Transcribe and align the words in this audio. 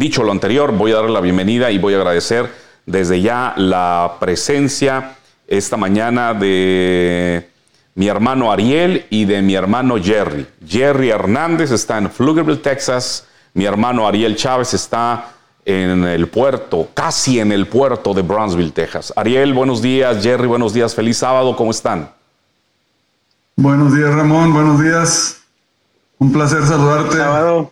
Dicho 0.00 0.22
lo 0.22 0.32
anterior, 0.32 0.72
voy 0.72 0.92
a 0.92 0.94
darle 0.94 1.10
la 1.10 1.20
bienvenida 1.20 1.70
y 1.70 1.76
voy 1.76 1.92
a 1.92 1.98
agradecer 1.98 2.50
desde 2.86 3.20
ya 3.20 3.52
la 3.58 4.16
presencia 4.18 5.18
esta 5.46 5.76
mañana 5.76 6.32
de 6.32 7.50
mi 7.96 8.08
hermano 8.08 8.50
Ariel 8.50 9.04
y 9.10 9.26
de 9.26 9.42
mi 9.42 9.54
hermano 9.54 10.02
Jerry. 10.02 10.46
Jerry 10.66 11.10
Hernández 11.10 11.70
está 11.70 11.98
en 11.98 12.08
Pflugerville, 12.08 12.62
Texas. 12.62 13.26
Mi 13.52 13.66
hermano 13.66 14.08
Ariel 14.08 14.36
Chávez 14.36 14.72
está 14.72 15.32
en 15.66 16.02
el 16.04 16.28
puerto, 16.28 16.88
casi 16.94 17.38
en 17.38 17.52
el 17.52 17.66
puerto 17.66 18.14
de 18.14 18.22
Brownsville, 18.22 18.72
Texas. 18.72 19.12
Ariel, 19.16 19.52
buenos 19.52 19.82
días. 19.82 20.22
Jerry, 20.22 20.46
buenos 20.46 20.72
días. 20.72 20.94
Feliz 20.94 21.18
sábado. 21.18 21.54
¿Cómo 21.54 21.72
están? 21.72 22.10
Buenos 23.54 23.94
días, 23.94 24.14
Ramón. 24.14 24.54
Buenos 24.54 24.80
días. 24.82 25.42
Un 26.18 26.32
placer 26.32 26.64
saludarte. 26.64 27.18
sábado. 27.18 27.70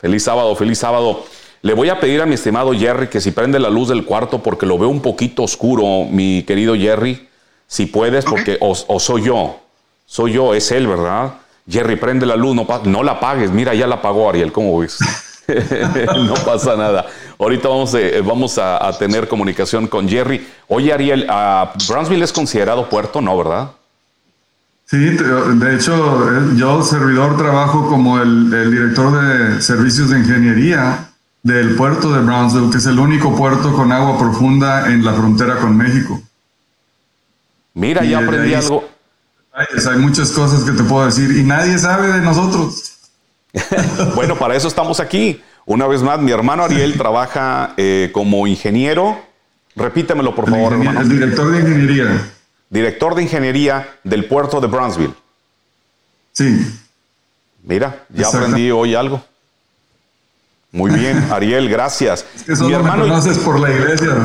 Feliz 0.00 0.22
sábado, 0.22 0.54
feliz 0.54 0.78
sábado. 0.78 1.24
Le 1.62 1.74
voy 1.74 1.88
a 1.88 1.98
pedir 1.98 2.22
a 2.22 2.26
mi 2.26 2.34
estimado 2.34 2.72
Jerry 2.72 3.08
que 3.08 3.20
si 3.20 3.32
prende 3.32 3.58
la 3.58 3.68
luz 3.68 3.88
del 3.88 4.04
cuarto 4.04 4.42
porque 4.42 4.64
lo 4.64 4.78
veo 4.78 4.88
un 4.88 5.02
poquito 5.02 5.42
oscuro, 5.42 6.06
mi 6.08 6.44
querido 6.44 6.76
Jerry, 6.76 7.28
si 7.66 7.86
puedes, 7.86 8.24
porque 8.24 8.58
o, 8.60 8.74
soy 9.00 9.24
yo, 9.24 9.58
soy 10.06 10.32
yo, 10.32 10.54
es 10.54 10.70
él, 10.70 10.86
¿verdad? 10.86 11.34
Jerry, 11.68 11.96
prende 11.96 12.26
la 12.26 12.36
luz, 12.36 12.54
no, 12.54 12.66
no 12.84 13.02
la 13.02 13.12
apagues, 13.12 13.50
mira, 13.50 13.74
ya 13.74 13.86
la 13.86 13.96
apagó 13.96 14.30
Ariel, 14.30 14.52
¿cómo 14.52 14.78
ves? 14.78 14.98
no 15.48 16.34
pasa 16.44 16.76
nada. 16.76 17.06
Ahorita 17.38 17.68
vamos, 17.68 17.92
eh, 17.94 18.22
vamos 18.24 18.56
a, 18.58 18.90
tener 18.98 19.28
comunicación 19.28 19.86
con 19.86 20.08
Jerry. 20.08 20.46
Oye, 20.68 20.92
Ariel, 20.92 21.26
¿Brownsville 21.88 22.22
es 22.22 22.32
considerado 22.32 22.88
puerto? 22.88 23.20
No, 23.20 23.36
¿verdad? 23.36 23.72
Sí, 24.86 24.96
de 24.96 25.74
hecho, 25.74 26.54
yo, 26.56 26.82
servidor, 26.82 27.36
trabajo 27.36 27.88
como 27.88 28.18
el, 28.20 28.52
el 28.54 28.70
director 28.70 29.20
de 29.20 29.60
servicios 29.60 30.08
de 30.08 30.20
ingeniería 30.20 31.07
del 31.42 31.76
puerto 31.76 32.12
de 32.12 32.20
Brownsville, 32.20 32.70
que 32.70 32.78
es 32.78 32.86
el 32.86 32.98
único 32.98 33.34
puerto 33.36 33.72
con 33.72 33.92
agua 33.92 34.18
profunda 34.18 34.92
en 34.92 35.04
la 35.04 35.12
frontera 35.12 35.56
con 35.56 35.76
México. 35.76 36.20
Mira, 37.74 38.04
ya 38.04 38.18
aprendí 38.18 38.54
algo. 38.54 38.88
Hay, 39.52 39.98
muchas 39.98 40.30
cosas 40.30 40.62
que 40.62 40.72
te 40.72 40.84
puedo 40.84 41.06
decir 41.06 41.36
y 41.36 41.42
nadie 41.42 41.78
sabe 41.78 42.12
de 42.12 42.20
nosotros. 42.20 42.98
bueno, 44.14 44.36
para 44.36 44.54
eso 44.54 44.68
estamos 44.68 45.00
aquí. 45.00 45.42
Una 45.64 45.86
vez 45.86 46.02
más, 46.02 46.20
mi 46.20 46.30
hermano 46.30 46.64
Ariel 46.64 46.94
trabaja 46.98 47.74
eh, 47.76 48.10
como 48.12 48.46
ingeniero. 48.46 49.20
Repítemelo, 49.74 50.34
por 50.34 50.48
favor, 50.48 50.72
hermano. 50.72 51.00
El 51.00 51.08
director 51.08 51.50
de 51.50 51.60
ingeniería. 51.60 52.30
Director 52.70 53.14
de 53.14 53.22
ingeniería 53.22 53.88
del 54.04 54.26
puerto 54.26 54.60
de 54.60 54.66
Brownsville. 54.66 55.14
Sí. 56.32 56.80
Mira, 57.62 58.04
ya 58.08 58.28
aprendí 58.28 58.70
hoy 58.70 58.94
algo. 58.94 59.22
Muy 60.70 60.90
bien, 60.90 61.16
Ariel, 61.30 61.68
gracias. 61.68 62.26
Es 62.34 62.58
que 62.58 62.64
Mi 62.64 62.74
hermano, 62.74 63.04
me 63.04 63.08
conoces 63.08 63.38
por 63.38 63.58
la 63.58 63.70
iglesia. 63.70 64.16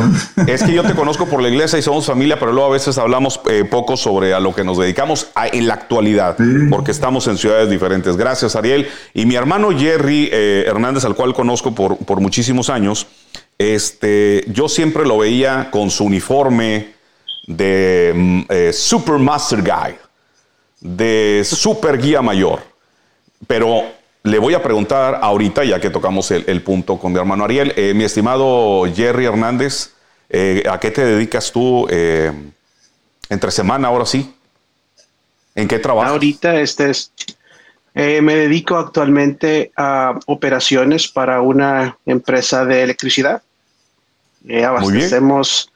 Es 0.45 0.63
que 0.63 0.73
yo 0.73 0.83
te 0.83 0.93
conozco 0.93 1.25
por 1.25 1.41
la 1.41 1.47
iglesia 1.47 1.79
y 1.79 1.81
somos 1.81 2.05
familia, 2.05 2.37
pero 2.37 2.51
luego 2.51 2.69
a 2.69 2.73
veces 2.73 2.97
hablamos 2.97 3.39
eh, 3.49 3.63
poco 3.63 3.95
sobre 3.95 4.33
a 4.33 4.41
lo 4.41 4.53
que 4.53 4.65
nos 4.65 4.77
dedicamos 4.77 5.27
en 5.35 5.67
la 5.67 5.75
actualidad, 5.75 6.35
porque 6.69 6.91
estamos 6.91 7.27
en 7.27 7.37
ciudades 7.37 7.69
diferentes. 7.69 8.17
Gracias, 8.17 8.57
Ariel. 8.57 8.89
Y 9.13 9.25
mi 9.25 9.35
hermano 9.35 9.71
Jerry 9.71 10.29
eh, 10.31 10.65
Hernández, 10.67 11.05
al 11.05 11.15
cual 11.15 11.33
conozco 11.33 11.73
por, 11.73 11.97
por 11.97 12.19
muchísimos 12.19 12.69
años, 12.69 13.07
este, 13.57 14.43
yo 14.47 14.67
siempre 14.67 15.05
lo 15.05 15.19
veía 15.19 15.69
con 15.71 15.89
su 15.89 16.03
uniforme 16.03 16.93
de 17.47 18.11
mm, 18.15 18.41
eh, 18.49 18.73
Super 18.73 19.17
Master 19.17 19.61
Guy, 19.61 19.95
de 20.81 21.41
Super 21.45 21.97
Guía 21.97 22.21
Mayor. 22.21 22.59
Pero 23.47 23.83
le 24.23 24.39
voy 24.39 24.53
a 24.53 24.63
preguntar 24.63 25.19
ahorita, 25.21 25.65
ya 25.65 25.79
que 25.81 25.89
tocamos 25.89 26.31
el, 26.31 26.63
punto 26.63 26.97
con 26.97 27.11
mi 27.11 27.19
hermano 27.19 27.43
Ariel, 27.43 27.73
eh, 27.75 27.93
mi 27.93 28.05
estimado 28.05 28.85
Jerry 28.93 29.25
Hernández, 29.25 29.91
eh, 30.29 30.63
¿a 30.69 30.79
qué 30.79 30.91
te 30.91 31.03
dedicas 31.03 31.51
tú 31.51 31.87
eh, 31.89 32.31
entre 33.29 33.51
semana 33.51 33.89
ahora 33.89 34.05
sí? 34.05 34.33
¿En 35.55 35.67
qué 35.67 35.77
trabajas? 35.77 36.11
Ahorita 36.11 36.59
este 36.59 36.89
es, 36.89 37.11
me 37.93 38.35
dedico 38.35 38.77
actualmente 38.77 39.71
a 39.75 40.17
operaciones 40.25 41.07
para 41.09 41.41
una 41.41 41.97
empresa 42.05 42.65
de 42.65 42.81
electricidad. 42.81 43.43
abastecemos 44.65 45.69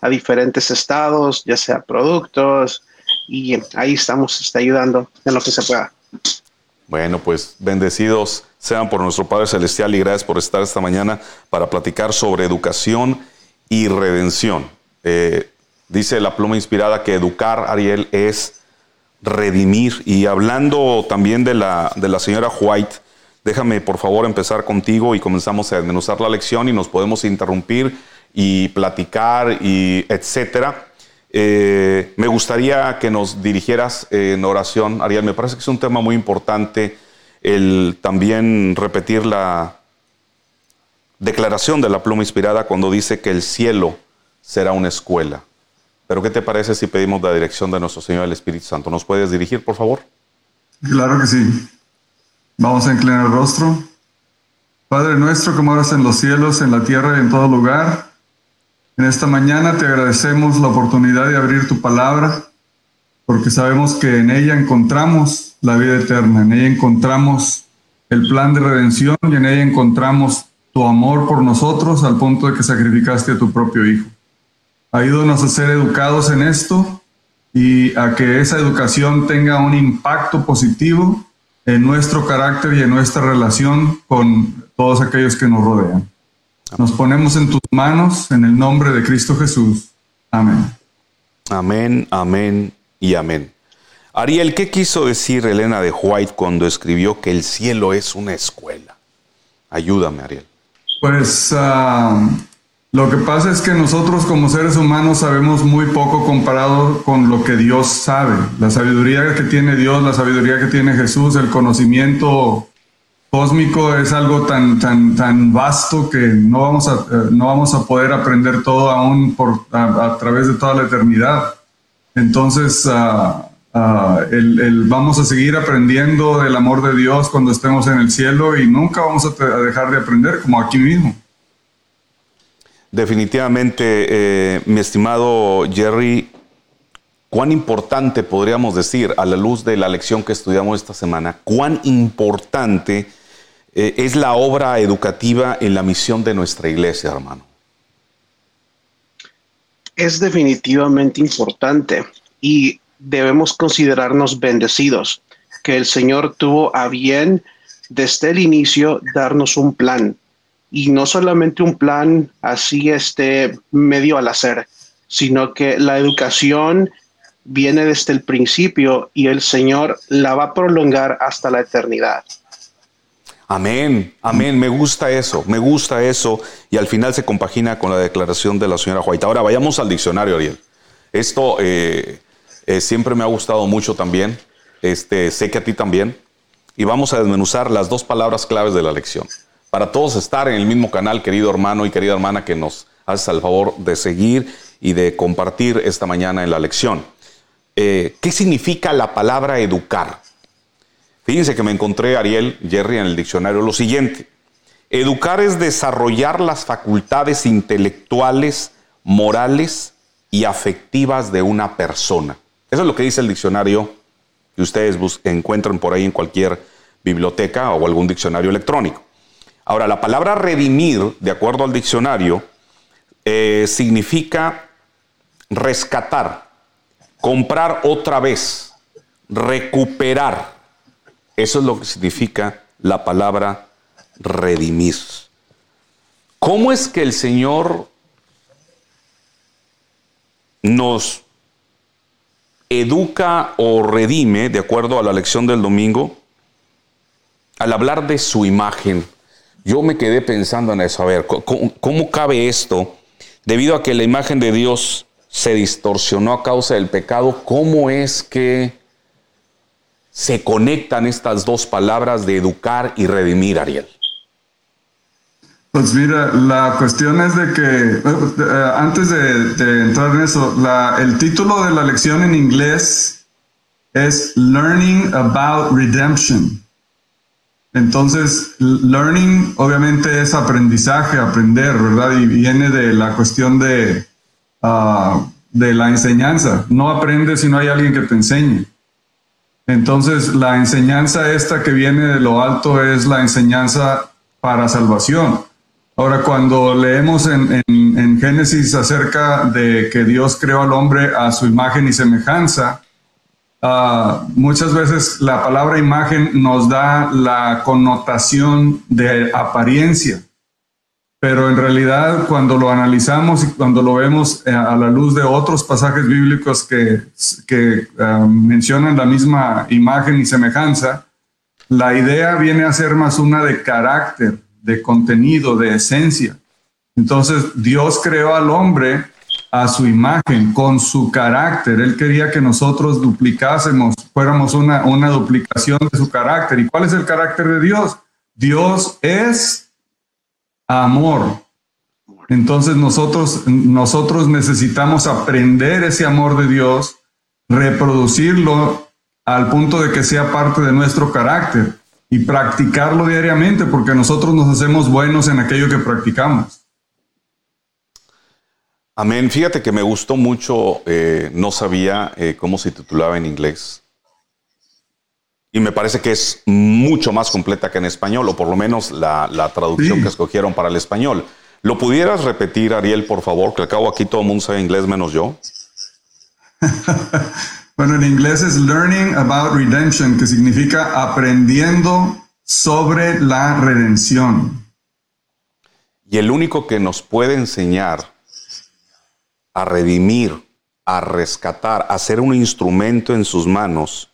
a 0.00 0.08
diferentes 0.08 0.70
estados, 0.70 1.44
ya 1.44 1.56
sea 1.56 1.80
productos, 1.82 2.82
y 3.28 3.56
ahí 3.74 3.94
estamos 3.94 4.40
está 4.40 4.58
ayudando 4.58 5.10
en 5.24 5.34
lo 5.34 5.40
que 5.40 5.50
se 5.52 5.62
pueda. 5.62 5.92
Bueno, 6.88 7.18
pues 7.18 7.56
bendecidos 7.58 8.44
sean 8.58 8.88
por 8.88 9.00
nuestro 9.00 9.26
Padre 9.26 9.48
Celestial 9.48 9.94
y 9.94 9.98
gracias 9.98 10.22
por 10.22 10.38
estar 10.38 10.62
esta 10.62 10.80
mañana 10.80 11.20
para 11.50 11.68
platicar 11.68 12.12
sobre 12.12 12.44
educación 12.44 13.20
y 13.68 13.88
redención. 13.88 14.68
Eh, 15.02 15.50
dice 15.88 16.20
la 16.20 16.36
pluma 16.36 16.54
inspirada 16.54 17.02
que 17.02 17.14
educar, 17.14 17.66
Ariel, 17.68 18.08
es 18.12 18.60
redimir. 19.20 20.02
Y 20.04 20.26
hablando 20.26 21.04
también 21.08 21.42
de 21.42 21.54
la, 21.54 21.90
de 21.96 22.08
la 22.08 22.20
señora 22.20 22.50
White, 22.60 22.96
déjame 23.44 23.80
por 23.80 23.98
favor 23.98 24.24
empezar 24.24 24.64
contigo 24.64 25.16
y 25.16 25.20
comenzamos 25.20 25.72
a 25.72 25.76
desmenuzar 25.76 26.20
la 26.20 26.28
lección 26.28 26.68
y 26.68 26.72
nos 26.72 26.88
podemos 26.88 27.24
interrumpir 27.24 27.98
y 28.32 28.68
platicar 28.68 29.58
y 29.60 30.06
etcétera. 30.08 30.86
Eh, 31.30 32.14
me 32.16 32.26
gustaría 32.26 32.98
que 32.98 33.10
nos 33.10 33.42
dirigieras 33.42 34.06
en 34.10 34.44
oración, 34.44 35.02
Ariel. 35.02 35.24
Me 35.24 35.34
parece 35.34 35.56
que 35.56 35.60
es 35.60 35.68
un 35.68 35.78
tema 35.78 36.00
muy 36.00 36.14
importante 36.14 36.98
el 37.42 37.98
también 38.00 38.74
repetir 38.76 39.24
la 39.26 39.76
declaración 41.18 41.80
de 41.80 41.88
la 41.88 42.02
pluma 42.02 42.22
inspirada 42.22 42.64
cuando 42.64 42.90
dice 42.90 43.20
que 43.20 43.30
el 43.30 43.42
cielo 43.42 43.96
será 44.42 44.72
una 44.72 44.88
escuela. 44.88 45.42
Pero 46.06 46.22
¿qué 46.22 46.30
te 46.30 46.42
parece 46.42 46.74
si 46.74 46.86
pedimos 46.86 47.20
la 47.22 47.32
dirección 47.32 47.70
de 47.70 47.80
nuestro 47.80 48.00
Señor 48.00 48.24
el 48.24 48.32
Espíritu 48.32 48.66
Santo? 48.66 48.90
¿Nos 48.90 49.04
puedes 49.04 49.30
dirigir, 49.30 49.64
por 49.64 49.74
favor? 49.74 50.00
Claro 50.82 51.18
que 51.20 51.26
sí. 51.26 51.68
Vamos 52.58 52.86
a 52.86 52.92
inclinar 52.92 53.26
el 53.26 53.32
rostro. 53.32 53.82
Padre 54.88 55.16
nuestro, 55.16 55.56
como 55.56 55.74
eres 55.74 55.92
en 55.92 56.04
los 56.04 56.16
cielos, 56.16 56.62
en 56.62 56.70
la 56.70 56.84
tierra 56.84 57.16
y 57.16 57.20
en 57.20 57.30
todo 57.30 57.48
lugar, 57.48 58.12
en 58.96 59.04
esta 59.04 59.26
mañana 59.26 59.76
te 59.76 59.86
agradecemos 59.86 60.58
la 60.58 60.68
oportunidad 60.68 61.28
de 61.28 61.36
abrir 61.36 61.68
tu 61.68 61.80
palabra, 61.82 62.44
porque 63.26 63.50
sabemos 63.50 63.94
que 63.94 64.20
en 64.20 64.30
ella 64.30 64.58
encontramos 64.58 65.56
la 65.60 65.76
vida 65.76 65.96
eterna, 65.96 66.42
en 66.42 66.52
ella 66.52 66.66
encontramos 66.68 67.66
el 68.08 68.26
plan 68.28 68.54
de 68.54 68.60
redención 68.60 69.16
y 69.22 69.34
en 69.34 69.44
ella 69.44 69.62
encontramos 69.62 70.46
tu 70.72 70.86
amor 70.86 71.26
por 71.26 71.42
nosotros 71.42 72.04
al 72.04 72.16
punto 72.16 72.46
de 72.46 72.54
que 72.54 72.62
sacrificaste 72.62 73.32
a 73.32 73.38
tu 73.38 73.52
propio 73.52 73.84
Hijo. 73.84 74.06
Ayúdanos 74.92 75.42
a 75.42 75.48
ser 75.48 75.70
educados 75.70 76.30
en 76.30 76.42
esto 76.42 77.02
y 77.52 77.94
a 77.98 78.14
que 78.14 78.40
esa 78.40 78.56
educación 78.56 79.26
tenga 79.26 79.58
un 79.60 79.74
impacto 79.74 80.46
positivo 80.46 81.22
en 81.66 81.82
nuestro 81.82 82.26
carácter 82.26 82.72
y 82.74 82.82
en 82.82 82.90
nuestra 82.90 83.22
relación 83.22 83.98
con 84.06 84.64
todos 84.74 85.02
aquellos 85.02 85.36
que 85.36 85.48
nos 85.48 85.62
rodean. 85.62 86.08
Nos 86.78 86.92
ponemos 86.92 87.36
en 87.36 87.48
tus 87.48 87.60
manos 87.70 88.30
en 88.30 88.44
el 88.44 88.58
nombre 88.58 88.90
de 88.90 89.02
Cristo 89.02 89.36
Jesús. 89.36 89.86
Amén. 90.30 90.72
Amén, 91.48 92.08
amén 92.10 92.72
y 92.98 93.14
amén. 93.14 93.52
Ariel, 94.12 94.54
¿qué 94.54 94.70
quiso 94.70 95.06
decir 95.06 95.46
Elena 95.46 95.80
de 95.80 95.92
White 95.92 96.32
cuando 96.34 96.66
escribió 96.66 97.20
que 97.20 97.30
el 97.30 97.44
cielo 97.44 97.92
es 97.92 98.14
una 98.14 98.34
escuela? 98.34 98.96
Ayúdame, 99.70 100.22
Ariel. 100.22 100.46
Pues 101.00 101.54
ah, 101.56 102.28
lo 102.92 103.10
que 103.10 103.18
pasa 103.18 103.52
es 103.52 103.60
que 103.60 103.72
nosotros 103.72 104.26
como 104.26 104.48
seres 104.48 104.76
humanos 104.76 105.18
sabemos 105.18 105.62
muy 105.62 105.86
poco 105.86 106.24
comparado 106.24 107.02
con 107.04 107.30
lo 107.30 107.44
que 107.44 107.56
Dios 107.56 107.86
sabe. 107.86 108.36
La 108.58 108.70
sabiduría 108.70 109.34
que 109.34 109.42
tiene 109.44 109.76
Dios, 109.76 110.02
la 110.02 110.14
sabiduría 110.14 110.58
que 110.58 110.66
tiene 110.66 110.94
Jesús, 110.94 111.36
el 111.36 111.50
conocimiento 111.50 112.68
cósmico 113.36 113.94
es 113.94 114.14
algo 114.14 114.46
tan, 114.46 114.78
tan, 114.78 115.14
tan 115.14 115.52
vasto 115.52 116.08
que 116.08 116.18
no 116.18 116.62
vamos 116.62 116.88
a, 116.88 116.94
eh, 116.94 117.28
no 117.30 117.48
vamos 117.48 117.74
a 117.74 117.84
poder 117.84 118.10
aprender 118.10 118.62
todo 118.62 118.90
aún 118.90 119.34
por, 119.34 119.66
a, 119.72 120.16
través 120.18 120.48
de 120.48 120.54
toda 120.54 120.72
la 120.72 120.84
eternidad. 120.84 121.54
Entonces, 122.14 122.88
ah, 122.90 123.46
ah, 123.74 124.20
el, 124.30 124.84
vamos 124.88 125.18
a 125.18 125.24
seguir 125.26 125.54
aprendiendo 125.54 126.42
del 126.42 126.56
amor 126.56 126.80
de 126.80 126.98
Dios 126.98 127.28
cuando 127.28 127.52
estemos 127.52 127.86
en 127.88 127.98
el 127.98 128.10
cielo 128.10 128.56
y 128.56 128.66
nunca 128.66 129.02
vamos 129.02 129.26
a, 129.26 129.44
dejar 129.58 129.90
de 129.90 129.98
aprender 129.98 130.40
como 130.40 130.58
aquí 130.58 130.78
mismo. 130.78 131.14
Definitivamente, 132.90 134.06
eh, 134.08 134.62
mi 134.64 134.80
estimado 134.80 135.70
Jerry, 135.70 136.30
cuán 137.28 137.52
importante 137.52 138.22
podríamos 138.22 138.74
decir 138.74 139.12
a 139.18 139.26
la 139.26 139.36
luz 139.36 139.62
de 139.62 139.76
la 139.76 139.90
lección 139.90 140.22
que 140.22 140.32
estudiamos 140.32 140.80
esta 140.80 140.94
semana, 140.94 141.36
cuán 141.44 141.80
importante 141.84 143.06
eh, 143.78 143.92
es 143.98 144.16
la 144.16 144.32
obra 144.32 144.78
educativa 144.78 145.58
en 145.60 145.74
la 145.74 145.82
misión 145.82 146.24
de 146.24 146.32
nuestra 146.32 146.70
iglesia, 146.70 147.10
hermano? 147.10 147.44
Es 149.94 150.18
definitivamente 150.18 151.20
importante 151.20 152.02
y 152.40 152.80
debemos 152.98 153.52
considerarnos 153.52 154.40
bendecidos, 154.40 155.20
que 155.62 155.76
el 155.76 155.84
Señor 155.84 156.36
tuvo 156.36 156.74
a 156.74 156.88
bien 156.88 157.42
desde 157.90 158.30
el 158.30 158.38
inicio 158.38 159.02
darnos 159.14 159.58
un 159.58 159.74
plan 159.74 160.16
y 160.70 160.90
no 160.90 161.04
solamente 161.04 161.62
un 161.62 161.76
plan 161.76 162.30
así 162.40 162.88
este 162.88 163.58
medio 163.72 164.16
al 164.16 164.28
hacer, 164.28 164.66
sino 165.06 165.52
que 165.52 165.78
la 165.78 165.98
educación 165.98 166.90
viene 167.44 167.84
desde 167.84 168.14
el 168.14 168.22
principio 168.22 169.10
y 169.12 169.26
el 169.26 169.42
Señor 169.42 170.00
la 170.08 170.34
va 170.34 170.44
a 170.44 170.54
prolongar 170.54 171.18
hasta 171.20 171.50
la 171.50 171.60
eternidad. 171.60 172.24
Amén, 173.48 174.12
amén, 174.22 174.58
me 174.58 174.68
gusta 174.68 175.08
eso, 175.08 175.44
me 175.46 175.58
gusta 175.58 176.02
eso 176.02 176.40
y 176.68 176.78
al 176.78 176.88
final 176.88 177.14
se 177.14 177.24
compagina 177.24 177.78
con 177.78 177.92
la 177.92 177.98
declaración 177.98 178.58
de 178.58 178.66
la 178.66 178.76
señora 178.76 179.02
White. 179.02 179.24
Ahora 179.24 179.40
vayamos 179.40 179.78
al 179.78 179.88
diccionario, 179.88 180.34
Ariel. 180.34 180.58
Esto 181.12 181.56
eh, 181.60 182.18
eh, 182.66 182.80
siempre 182.80 183.14
me 183.14 183.22
ha 183.22 183.28
gustado 183.28 183.64
mucho 183.68 183.94
también, 183.94 184.36
este, 184.82 185.30
sé 185.30 185.48
que 185.48 185.58
a 185.58 185.64
ti 185.64 185.74
también, 185.74 186.18
y 186.76 186.82
vamos 186.82 187.12
a 187.12 187.20
desmenuzar 187.20 187.70
las 187.70 187.88
dos 187.88 188.02
palabras 188.02 188.46
claves 188.46 188.74
de 188.74 188.82
la 188.82 188.90
lección. 188.90 189.28
Para 189.70 189.92
todos 189.92 190.16
estar 190.16 190.48
en 190.48 190.54
el 190.54 190.66
mismo 190.66 190.90
canal, 190.90 191.22
querido 191.22 191.48
hermano 191.48 191.86
y 191.86 191.90
querida 191.90 192.14
hermana 192.14 192.44
que 192.44 192.56
nos 192.56 192.88
haces 193.06 193.28
el 193.28 193.40
favor 193.40 193.76
de 193.78 193.94
seguir 193.94 194.52
y 194.80 194.92
de 194.92 195.14
compartir 195.14 195.80
esta 195.84 196.06
mañana 196.06 196.42
en 196.42 196.50
la 196.50 196.58
lección. 196.58 197.04
Eh, 197.76 198.16
¿Qué 198.20 198.32
significa 198.32 198.92
la 198.92 199.14
palabra 199.14 199.60
educar? 199.60 200.20
Fíjense 201.26 201.56
que 201.56 201.64
me 201.64 201.72
encontré, 201.72 202.16
Ariel, 202.16 202.56
Jerry, 202.70 202.98
en 202.98 203.06
el 203.06 203.16
diccionario 203.16 203.60
lo 203.60 203.72
siguiente. 203.72 204.28
Educar 204.90 205.40
es 205.40 205.58
desarrollar 205.58 206.40
las 206.40 206.64
facultades 206.64 207.46
intelectuales, 207.46 208.70
morales 209.02 209.94
y 210.30 210.44
afectivas 210.44 211.32
de 211.32 211.42
una 211.42 211.76
persona. 211.76 212.38
Eso 212.70 212.82
es 212.82 212.86
lo 212.86 212.94
que 212.94 213.02
dice 213.02 213.22
el 213.22 213.26
diccionario 213.26 213.92
que 214.54 214.62
ustedes 214.62 214.96
encuentran 215.24 215.80
por 215.80 215.94
ahí 215.94 216.04
en 216.04 216.12
cualquier 216.12 216.62
biblioteca 217.02 217.72
o 217.72 217.84
algún 217.84 218.06
diccionario 218.06 218.50
electrónico. 218.50 219.02
Ahora, 219.64 219.88
la 219.88 220.00
palabra 220.00 220.36
redimir, 220.36 221.16
de 221.18 221.32
acuerdo 221.32 221.64
al 221.64 221.72
diccionario, 221.72 222.40
eh, 223.24 223.64
significa 223.66 224.68
rescatar, 225.50 226.48
comprar 227.20 227.80
otra 227.82 228.20
vez, 228.20 228.72
recuperar 229.28 230.55
eso 231.36 231.58
es 231.58 231.64
lo 231.64 231.78
que 231.78 231.84
significa 231.84 232.62
la 232.80 233.04
palabra 233.04 233.68
redimir. 234.18 234.96
¿Cómo 236.38 236.72
es 236.72 236.88
que 236.88 237.02
el 237.02 237.12
Señor 237.12 237.88
nos 240.62 241.22
educa 242.68 243.54
o 243.58 243.82
redime, 243.82 244.48
de 244.48 244.58
acuerdo 244.58 244.98
a 244.98 245.02
la 245.02 245.12
lección 245.12 245.46
del 245.46 245.62
domingo, 245.62 246.16
al 247.58 247.72
hablar 247.72 248.06
de 248.06 248.18
su 248.18 248.46
imagen? 248.46 249.06
Yo 249.64 249.82
me 249.82 249.98
quedé 249.98 250.22
pensando 250.22 250.72
en 250.72 250.80
eso, 250.80 251.02
a 251.02 251.06
ver, 251.06 251.26
¿cómo, 251.26 251.72
cómo 251.80 252.10
cabe 252.10 252.48
esto? 252.48 252.96
Debido 253.44 253.74
a 253.74 253.82
que 253.82 253.94
la 253.94 254.04
imagen 254.04 254.40
de 254.40 254.52
Dios 254.52 255.06
se 255.28 255.54
distorsionó 255.54 256.32
a 256.32 256.42
causa 256.42 256.74
del 256.74 256.88
pecado, 256.88 257.42
¿cómo 257.44 257.90
es 257.90 258.22
que 258.22 258.72
se 260.16 260.42
conectan 260.42 261.06
estas 261.06 261.44
dos 261.44 261.66
palabras 261.66 262.24
de 262.24 262.38
educar 262.38 262.94
y 262.96 263.06
redimir, 263.06 263.58
Ariel? 263.58 263.86
Pues 265.72 265.92
mira, 265.92 266.32
la 266.32 266.76
cuestión 266.78 267.20
es 267.20 267.36
de 267.36 267.52
que, 267.52 268.42
eh, 268.42 268.72
antes 268.78 269.10
de, 269.10 269.82
entrar 269.82 270.14
en 270.14 270.22
eso, 270.22 270.56
el 270.98 271.18
título 271.18 271.64
de 271.64 271.70
la 271.72 271.84
lección 271.84 272.22
en 272.22 272.34
inglés 272.34 273.26
es 273.92 274.32
Learning 274.36 275.12
About 275.12 275.76
Redemption. 275.76 276.62
Entonces, 277.74 278.54
learning 278.58 279.52
obviamente 279.58 280.22
es 280.22 280.32
aprendizaje, 280.32 281.18
aprender, 281.18 281.76
¿verdad? 281.76 282.18
Y 282.18 282.24
viene 282.24 282.70
de 282.70 282.94
la 282.94 283.14
cuestión 283.14 283.58
de, 283.58 284.06
ah, 284.62 285.26
de 285.50 285.74
la 285.74 285.90
enseñanza. 285.90 286.64
No 286.70 286.88
aprendes 286.88 287.42
si 287.42 287.50
no 287.50 287.58
hay 287.58 287.68
alguien 287.68 287.92
que 287.92 288.00
te 288.00 288.14
enseñe. 288.14 288.64
Entonces, 289.66 290.34
la 290.34 290.56
enseñanza 290.56 291.32
esta 291.32 291.62
que 291.62 291.72
viene 291.72 292.06
de 292.06 292.20
lo 292.20 292.40
alto 292.40 292.82
es 292.84 293.04
la 293.06 293.20
enseñanza 293.20 294.10
para 294.40 294.68
salvación. 294.68 295.40
Ahora, 295.96 296.22
cuando 296.22 296.74
leemos 296.74 297.26
en, 297.26 297.64
Génesis 298.20 298.74
acerca 298.74 299.44
de 299.44 299.90
que 299.92 300.04
Dios 300.04 300.38
creó 300.40 300.62
al 300.62 300.72
hombre 300.72 301.10
a 301.16 301.30
su 301.32 301.46
imagen 301.46 301.86
y 301.86 301.92
semejanza, 301.92 302.80
ah, 303.60 304.26
muchas 304.34 304.72
veces 304.72 305.20
la 305.20 305.42
palabra 305.42 305.78
imagen 305.78 306.30
nos 306.42 306.68
da 306.68 307.10
la 307.12 307.62
connotación 307.62 308.82
de 308.88 309.30
apariencia 309.34 310.22
pero 311.28 311.50
en 311.50 311.56
realidad 311.56 312.28
cuando 312.28 312.56
lo 312.56 312.70
analizamos 312.70 313.42
y 313.42 313.48
cuando 313.48 313.82
lo 313.82 313.94
vemos 313.94 314.44
eh, 314.46 314.52
a 314.52 314.76
la 314.76 314.88
luz 314.88 315.12
de 315.12 315.24
otros 315.24 315.64
pasajes 315.64 316.06
bíblicos 316.06 316.62
que, 316.62 317.02
que 317.48 317.88
um, 317.98 318.46
mencionan 318.46 318.96
la 318.96 319.06
misma 319.06 319.66
imagen 319.70 320.20
y 320.20 320.24
semejanza, 320.24 321.04
la 321.68 321.98
idea 321.98 322.36
viene 322.36 322.62
a 322.62 322.72
ser 322.72 322.94
más 322.94 323.18
una 323.18 323.44
de 323.44 323.60
carácter, 323.64 324.38
de 324.62 324.80
contenido, 324.80 325.56
de 325.56 325.74
esencia. 325.74 326.36
Entonces 326.94 327.42
Dios 327.56 327.98
creó 328.04 328.36
al 328.36 328.48
hombre 328.48 329.06
a 329.50 329.66
su 329.66 329.84
imagen, 329.84 330.52
con 330.52 330.78
su 330.78 331.10
carácter. 331.10 331.80
Él 331.80 331.96
quería 331.96 332.30
que 332.30 332.40
nosotros 332.40 333.02
duplicásemos, 333.02 333.96
fuéramos 334.14 334.54
una, 334.54 334.84
una 334.84 335.08
duplicación 335.08 335.80
de 335.90 335.98
su 335.98 336.08
carácter. 336.08 336.60
¿Y 336.60 336.68
cuál 336.68 336.84
es 336.84 336.92
el 336.92 337.04
carácter 337.04 337.48
de 337.48 337.60
Dios? 337.62 337.96
Dios 338.36 339.00
es 339.02 339.65
amor. 340.66 341.44
Entonces 342.28 342.76
nosotros, 342.76 343.46
nosotros 343.46 344.28
necesitamos 344.28 345.06
aprender 345.06 345.84
ese 345.84 346.04
amor 346.04 346.36
de 346.36 346.48
Dios, 346.48 346.96
reproducirlo 347.48 348.88
al 349.24 349.48
punto 349.48 349.80
de 349.80 349.92
que 349.92 350.02
sea 350.02 350.32
parte 350.32 350.60
de 350.60 350.72
nuestro 350.72 351.12
carácter 351.12 351.78
y 352.10 352.20
practicarlo 352.20 353.06
diariamente 353.06 353.64
porque 353.64 353.94
nosotros 353.94 354.34
nos 354.34 354.48
hacemos 354.48 354.90
buenos 354.90 355.28
en 355.28 355.40
aquello 355.40 355.68
que 355.68 355.78
practicamos. 355.78 356.62
Amén. 358.94 359.30
Fíjate 359.30 359.62
que 359.62 359.72
me 359.72 359.82
gustó 359.82 360.16
mucho, 360.16 360.80
eh, 360.86 361.30
no 361.34 361.50
sabía 361.50 362.12
eh, 362.16 362.36
cómo 362.38 362.56
se 362.56 362.72
titulaba 362.72 363.18
en 363.18 363.26
inglés 363.26 363.85
y 365.56 365.60
me 365.60 365.72
parece 365.72 366.02
que 366.02 366.12
es 366.12 366.42
mucho 366.44 367.14
más 367.14 367.30
completa 367.30 367.70
que 367.70 367.78
en 367.78 367.86
español, 367.86 368.28
o 368.28 368.36
por 368.36 368.46
lo 368.46 368.56
menos 368.56 368.90
la, 368.90 369.50
traducción 369.54 370.02
que 370.02 370.08
escogieron 370.08 370.52
para 370.52 370.68
el 370.68 370.76
español. 370.76 371.24
¿Lo 371.62 371.78
pudieras 371.78 372.24
repetir, 372.24 372.74
Ariel, 372.74 373.06
por 373.06 373.22
favor? 373.22 373.54
Que 373.54 373.62
al 373.62 373.68
cabo 373.68 373.88
aquí 373.88 374.04
todo 374.04 374.20
el 374.20 374.26
mundo 374.26 374.44
sabe 374.44 374.60
inglés 374.60 374.86
menos 374.86 375.14
yo. 375.14 375.34
bueno, 377.78 377.94
en 377.94 378.02
inglés 378.02 378.42
es 378.42 378.56
Learning 378.56 379.14
About 379.14 379.54
Redemption, 379.54 380.18
que 380.18 380.26
significa 380.26 381.02
aprendiendo 381.02 382.22
sobre 382.42 383.18
la 383.18 383.58
redención. 383.58 384.62
Y 386.04 386.18
el 386.18 386.30
único 386.30 386.66
que 386.66 386.80
nos 386.80 387.00
puede 387.00 387.32
enseñar 387.32 388.12
a 389.54 389.64
redimir, 389.64 390.46
a 390.84 391.00
rescatar, 391.00 391.86
a 391.88 391.98
ser 391.98 392.20
un 392.20 392.34
instrumento 392.34 393.14
en 393.14 393.24
sus 393.24 393.46
manos, 393.46 394.10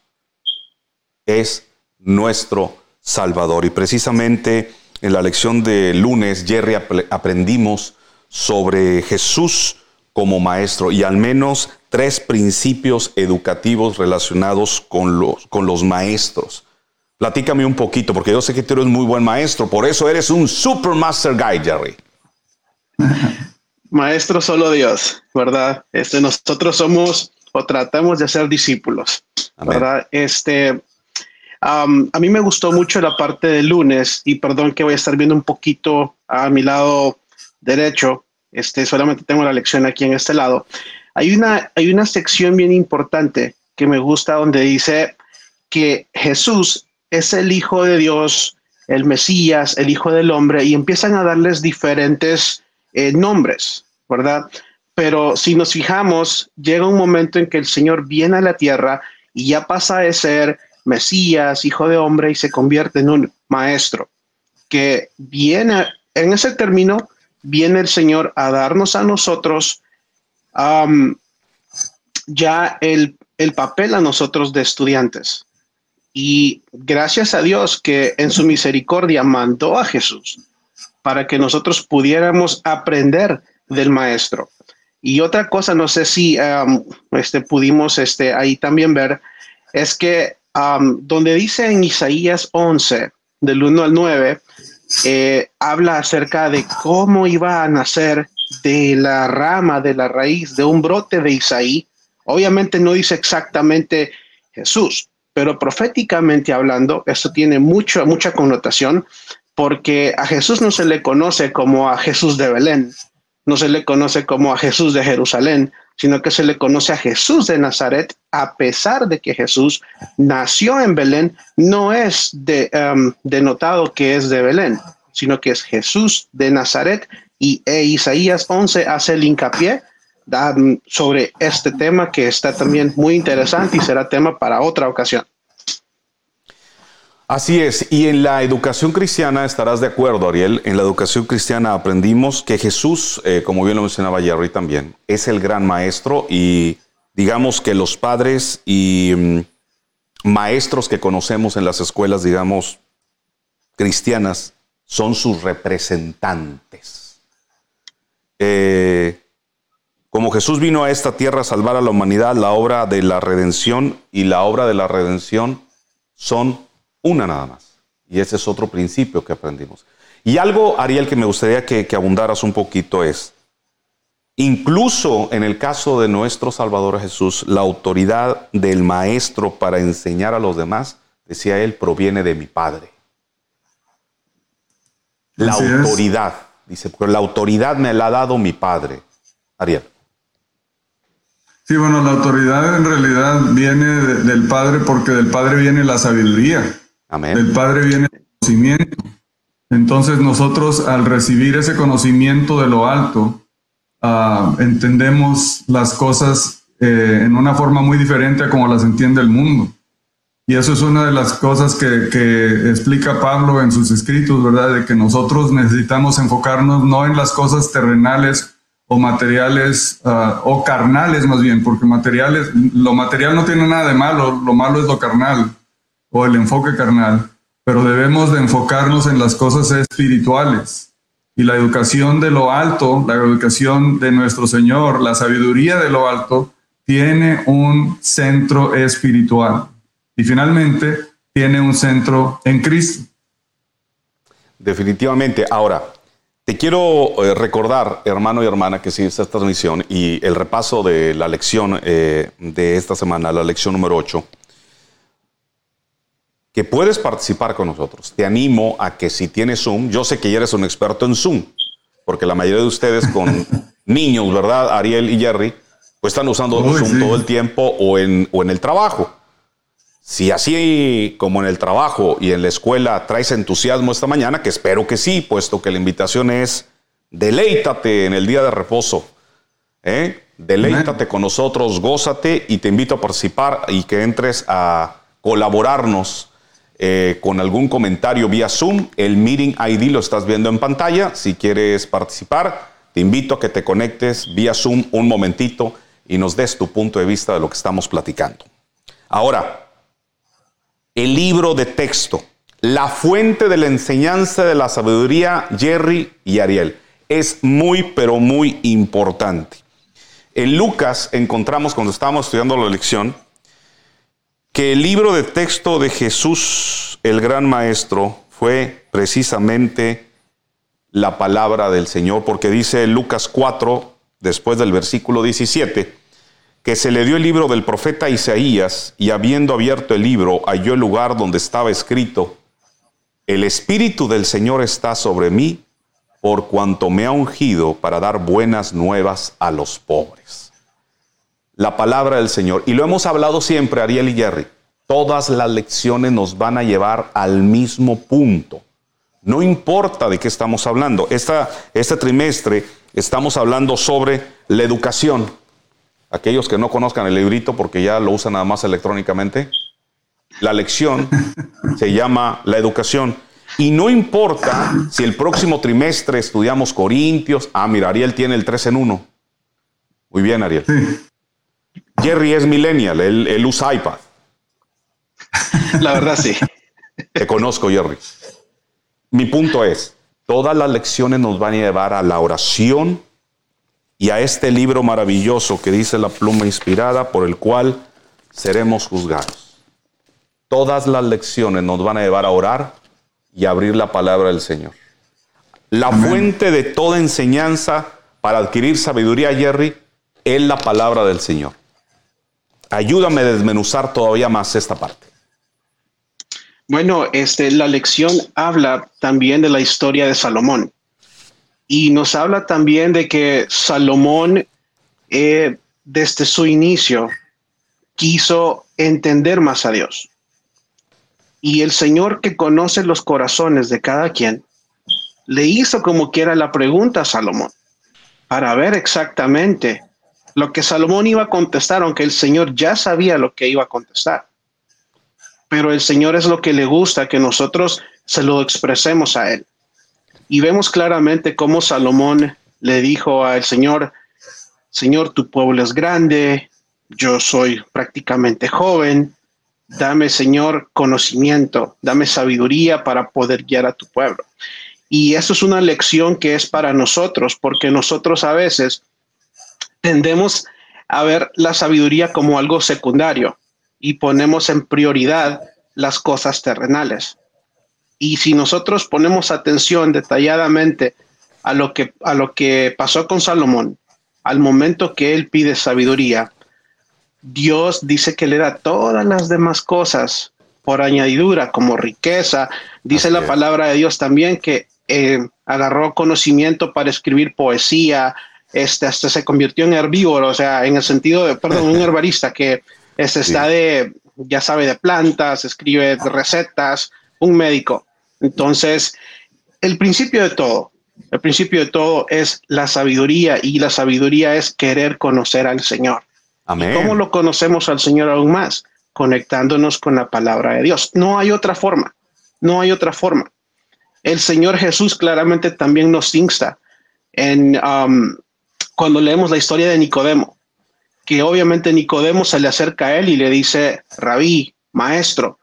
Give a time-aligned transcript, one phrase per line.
[1.26, 1.66] es
[1.98, 3.64] nuestro Salvador.
[3.64, 6.74] Y precisamente en la lección de lunes, Jerry,
[7.10, 7.94] aprendimos
[8.28, 9.76] sobre Jesús
[10.12, 16.64] como maestro y al menos tres principios educativos relacionados con los, con los maestros.
[17.18, 20.30] Platícame un poquito, porque yo sé que tú eres muy buen maestro, por eso eres
[20.30, 21.96] un super master guy, Jerry.
[23.90, 25.84] Maestro solo Dios, ¿verdad?
[25.92, 29.22] Este, nosotros somos o tratamos de ser discípulos,
[29.58, 30.08] ¿verdad?
[30.10, 30.80] Este,
[31.64, 35.16] a mí me gustó mucho la parte de lunes y perdón que voy a estar
[35.16, 37.18] viendo un poquito a mi lado
[37.60, 38.24] derecho.
[38.50, 40.66] Este, solamente tengo la lección aquí en este lado.
[41.14, 45.14] Hay una, hay una sección bien importante que me gusta donde dice
[45.68, 48.56] que Jesús es el Hijo de Dios,
[48.88, 54.50] el Mesías, el Hijo del Hombre, y empiezan a darles diferentes eh, nombres, ¿verdad?
[54.94, 59.00] Pero si nos fijamos, llega un momento en que el Señor viene a la tierra
[59.32, 64.08] y ya pasa de ser Mesías, hijo de hombre, y se convierte en un maestro
[64.68, 67.08] que viene en ese término
[67.42, 69.82] viene el Señor a darnos a nosotros
[72.26, 75.46] ya el, el papel a nosotros de estudiantes.
[76.12, 80.38] Y gracias a Dios que en su misericordia mandó a Jesús
[81.00, 84.50] para que nosotros pudiéramos aprender del maestro.
[85.00, 86.38] Y otra cosa, no sé si
[87.12, 89.20] este, pudimos este, ahí también ver,
[89.72, 94.40] es que donde dice en Isaías 11, del 1 al 9,
[95.04, 98.28] eh, habla acerca de cómo iba a nacer
[98.62, 101.86] de la rama, de la raíz, de un brote de Isaí.
[102.24, 104.12] Obviamente no dice exactamente
[104.52, 109.06] Jesús, pero proféticamente hablando, esto tiene mucho, mucha connotación
[109.54, 112.92] porque a Jesús no se le conoce como a Jesús de Belén,
[113.44, 116.96] no se le conoce como a Jesús de Jerusalén, sino que se le conoce a
[116.96, 119.82] Jesús de Nazaret, a pesar de que Jesús
[120.16, 124.78] nació en Belén, no es de, um, denotado que es de Belén,
[125.12, 127.08] sino que es Jesús de Nazaret
[127.38, 129.82] y e Isaías 11 hace el hincapié
[130.26, 135.24] um, sobre este tema que está también muy interesante y será tema para otra ocasión.
[137.32, 141.72] Así es, y en la educación cristiana estarás de acuerdo, Ariel, en la educación cristiana
[141.72, 146.76] aprendimos que Jesús, eh, como bien lo mencionaba Jerry también, es el gran maestro y
[147.14, 149.40] digamos que los padres y mm,
[150.24, 152.80] maestros que conocemos en las escuelas, digamos,
[153.76, 154.52] cristianas,
[154.84, 157.22] son sus representantes.
[158.38, 159.18] Eh,
[160.10, 163.20] como Jesús vino a esta tierra a salvar a la humanidad, la obra de la
[163.20, 165.62] redención y la obra de la redención
[166.14, 166.70] son
[167.02, 167.72] una nada más.
[168.08, 169.84] Y ese es otro principio que aprendimos.
[170.24, 173.32] Y algo, Ariel, que me gustaría que, abundaras un poquito es,
[174.36, 180.38] incluso en el caso de nuestro Salvador Jesús, la autoridad del Maestro para enseñar a
[180.38, 182.90] los demás, decía él, proviene de mi Padre.
[185.34, 186.34] La autoridad,
[186.66, 189.02] dice, la autoridad me la ha dado mi Padre.
[189.58, 189.82] Ariel.
[191.64, 196.62] Sí, bueno, la autoridad en realidad viene del Padre porque del Padre viene la sabiduría.
[197.18, 199.04] Del Padre viene el conocimiento.
[199.68, 203.42] Entonces nosotros al recibir ese conocimiento de lo alto,
[204.00, 209.28] ah, entendemos las cosas eh, en una forma muy diferente a como las entiende el
[209.28, 209.70] mundo.
[210.46, 214.74] Y eso es una de las cosas que, que, explica Pablo en sus escritos, ¿verdad?
[214.74, 218.54] De que nosotros necesitamos enfocarnos no en las cosas terrenales
[218.88, 223.94] o materiales ah, o carnales más bien, porque materiales, lo material no tiene nada de
[223.94, 225.50] malo, lo malo es lo carnal
[226.12, 227.30] o el enfoque carnal,
[227.64, 230.92] pero debemos de enfocarnos en las cosas espirituales.
[231.34, 236.06] Y la educación de lo alto, la educación de nuestro Señor, la sabiduría de lo
[236.06, 236.52] alto,
[236.84, 239.68] tiene un centro espiritual.
[240.14, 240.98] Y finalmente,
[241.32, 243.04] tiene un centro en Cristo.
[244.58, 245.46] Definitivamente.
[245.50, 245.82] Ahora,
[246.44, 251.14] te quiero eh, recordar, hermano y hermana, que sigue esta transmisión y el repaso de
[251.14, 254.22] la lección eh, de esta semana, la lección número 8
[256.52, 258.12] que puedes participar con nosotros.
[258.14, 261.14] Te animo a que si tienes Zoom, yo sé que ya eres un experto en
[261.14, 261.44] Zoom,
[262.04, 263.46] porque la mayoría de ustedes con
[263.86, 264.76] niños, ¿verdad?
[264.76, 265.54] Ariel y Jerry,
[266.00, 269.10] pues están usando Zoom todo el tiempo o en, o en el trabajo.
[270.00, 274.48] Si así como en el trabajo y en la escuela traes entusiasmo esta mañana, que
[274.48, 276.66] espero que sí, puesto que la invitación es
[277.10, 279.06] deleítate en el día de reposo.
[279.82, 280.24] ¿eh?
[280.36, 286.31] Deleítate con nosotros, gózate y te invito a participar y que entres a colaborarnos
[286.78, 288.88] eh, con algún comentario vía Zoom.
[288.96, 291.14] El Meeting ID lo estás viendo en pantalla.
[291.14, 295.74] Si quieres participar, te invito a que te conectes vía Zoom un momentito
[296.06, 298.44] y nos des tu punto de vista de lo que estamos platicando.
[299.08, 299.68] Ahora,
[300.94, 302.22] el libro de texto,
[302.60, 306.76] la fuente de la enseñanza de la sabiduría, Jerry y Ariel,
[307.08, 309.58] es muy, pero muy importante.
[310.34, 313.14] En Lucas encontramos, cuando estábamos estudiando la lección,
[314.52, 320.10] que el libro de texto de Jesús, el gran maestro, fue precisamente
[320.90, 325.94] la palabra del Señor, porque dice Lucas 4, después del versículo 17,
[326.62, 330.74] que se le dio el libro del profeta Isaías y habiendo abierto el libro halló
[330.74, 332.36] el lugar donde estaba escrito,
[333.26, 335.64] el Espíritu del Señor está sobre mí
[336.20, 340.51] por cuanto me ha ungido para dar buenas nuevas a los pobres
[341.54, 342.62] la palabra del Señor.
[342.66, 344.46] Y lo hemos hablado siempre, Ariel y Jerry.
[344.86, 348.62] Todas las lecciones nos van a llevar al mismo punto.
[349.22, 351.06] No importa de qué estamos hablando.
[351.10, 355.30] Esta, este trimestre estamos hablando sobre la educación.
[356.10, 359.48] Aquellos que no conozcan el librito porque ya lo usan nada más electrónicamente.
[360.40, 361.08] La lección
[361.78, 363.16] se llama la educación.
[363.58, 367.48] Y no importa si el próximo trimestre estudiamos Corintios.
[367.52, 369.06] Ah, mira, Ariel tiene el 3 en 1.
[370.10, 370.64] Muy bien, Ariel.
[372.02, 373.94] Jerry es millennial, él, usa iPad.
[375.80, 376.36] La verdad, sí.
[377.12, 377.96] Te conozco, Jerry.
[379.10, 379.94] Mi punto es,
[380.26, 383.00] todas las lecciones nos van a llevar a la oración
[383.98, 387.76] y a este libro maravilloso que dice la pluma inspirada por el cual
[388.32, 389.58] seremos juzgados.
[390.48, 392.74] Todas las lecciones nos van a llevar a orar
[393.32, 394.72] y abrir la palabra del Señor.
[395.70, 397.86] La fuente de toda enseñanza
[398.20, 399.74] para adquirir sabiduría, Jerry,
[400.24, 401.52] es la palabra del Señor.
[402.72, 405.06] Ayúdame a desmenuzar todavía más esta parte.
[406.66, 410.72] Bueno, este, la lección habla también de la historia de Salomón
[411.68, 414.48] y nos habla también de que Salomón
[415.10, 417.10] eh, desde su inicio
[417.94, 420.08] quiso entender más a Dios.
[421.42, 424.42] Y el Señor que conoce los corazones de cada quien,
[425.26, 427.50] le hizo como quiera la pregunta a Salomón
[428.28, 429.82] para ver exactamente
[430.34, 433.68] lo que Salomón iba a contestar, aunque el Señor ya sabía lo que iba a
[433.68, 434.26] contestar.
[435.48, 439.46] Pero el Señor es lo que le gusta que nosotros se lo expresemos a Él.
[440.28, 443.92] Y vemos claramente cómo Salomón le dijo al Señor,
[444.70, 446.50] Señor, tu pueblo es grande,
[446.88, 449.14] yo soy prácticamente joven,
[449.78, 454.22] Dame, Señor, conocimiento, dame sabiduría para poder guiar a tu pueblo.
[454.90, 458.82] Y eso es una lección que es para nosotros, porque nosotros a veces
[459.82, 460.46] tendemos
[460.88, 463.38] a ver la sabiduría como algo secundario
[463.78, 465.40] y ponemos en prioridad
[465.74, 467.18] las cosas terrenales.
[467.98, 470.94] Y si nosotros ponemos atención detalladamente
[471.42, 473.78] a lo que, a lo que pasó con Salomón,
[474.24, 476.32] al momento que él pide sabiduría,
[477.22, 482.48] Dios dice que le da todas las demás cosas por añadidura, como riqueza.
[482.84, 488.14] Dice la palabra de Dios también que eh, agarró conocimiento para escribir poesía,
[488.52, 492.32] este, hasta se convirtió en herbívoro, o sea, en el sentido de, perdón, un herbarista
[492.32, 492.62] que
[492.96, 497.86] este, está de, ya sabe, de plantas, escribe recetas, un médico.
[498.20, 498.94] Entonces,
[499.60, 500.72] el principio de todo,
[501.10, 506.02] el principio de todo es la sabiduría y la sabiduría es querer conocer al Señor.
[506.44, 508.64] ¿Cómo lo conocemos al Señor aún más?
[508.92, 510.90] Conectándonos con la palabra de Dios.
[510.94, 511.94] No hay otra forma,
[512.40, 513.30] no hay otra forma.
[514.02, 516.58] El Señor Jesús claramente también nos insta
[517.12, 518.16] en um,
[518.74, 520.36] cuando leemos la historia de Nicodemo,
[521.04, 525.38] que obviamente Nicodemo se le acerca a él y le dice, rabí, maestro.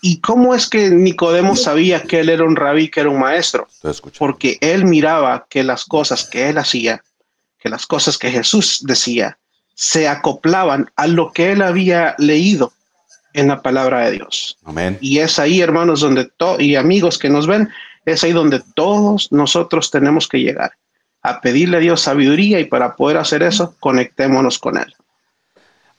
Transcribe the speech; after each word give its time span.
¿Y 0.00 0.20
cómo 0.20 0.54
es 0.54 0.68
que 0.68 0.90
Nicodemo 0.90 1.54
sabía 1.54 2.02
que 2.02 2.20
él 2.20 2.28
era 2.28 2.44
un 2.44 2.56
rabí, 2.56 2.88
que 2.88 3.00
era 3.00 3.10
un 3.10 3.20
maestro? 3.20 3.68
Porque 4.18 4.58
él 4.60 4.84
miraba 4.84 5.46
que 5.48 5.62
las 5.62 5.84
cosas 5.84 6.28
que 6.28 6.48
él 6.48 6.58
hacía, 6.58 7.04
que 7.60 7.68
las 7.68 7.86
cosas 7.86 8.18
que 8.18 8.30
Jesús 8.30 8.80
decía, 8.82 9.38
se 9.74 10.08
acoplaban 10.08 10.90
a 10.96 11.06
lo 11.06 11.32
que 11.32 11.52
él 11.52 11.62
había 11.62 12.16
leído 12.18 12.72
en 13.32 13.48
la 13.48 13.62
palabra 13.62 14.06
de 14.06 14.12
Dios. 14.12 14.58
Amén. 14.64 14.98
Y 15.00 15.18
es 15.20 15.38
ahí, 15.38 15.60
hermanos, 15.60 16.00
donde 16.00 16.28
y 16.58 16.74
amigos 16.74 17.16
que 17.16 17.28
nos 17.28 17.46
ven, 17.46 17.68
es 18.04 18.24
ahí 18.24 18.32
donde 18.32 18.60
todos 18.74 19.30
nosotros 19.30 19.90
tenemos 19.90 20.26
que 20.26 20.38
llegar 20.38 20.72
a 21.22 21.40
pedirle 21.40 21.76
a 21.76 21.80
Dios 21.80 22.00
sabiduría 22.00 22.58
y 22.60 22.64
para 22.64 22.96
poder 22.96 23.16
hacer 23.16 23.42
eso, 23.42 23.74
conectémonos 23.78 24.58
con 24.58 24.76
Él. 24.76 24.94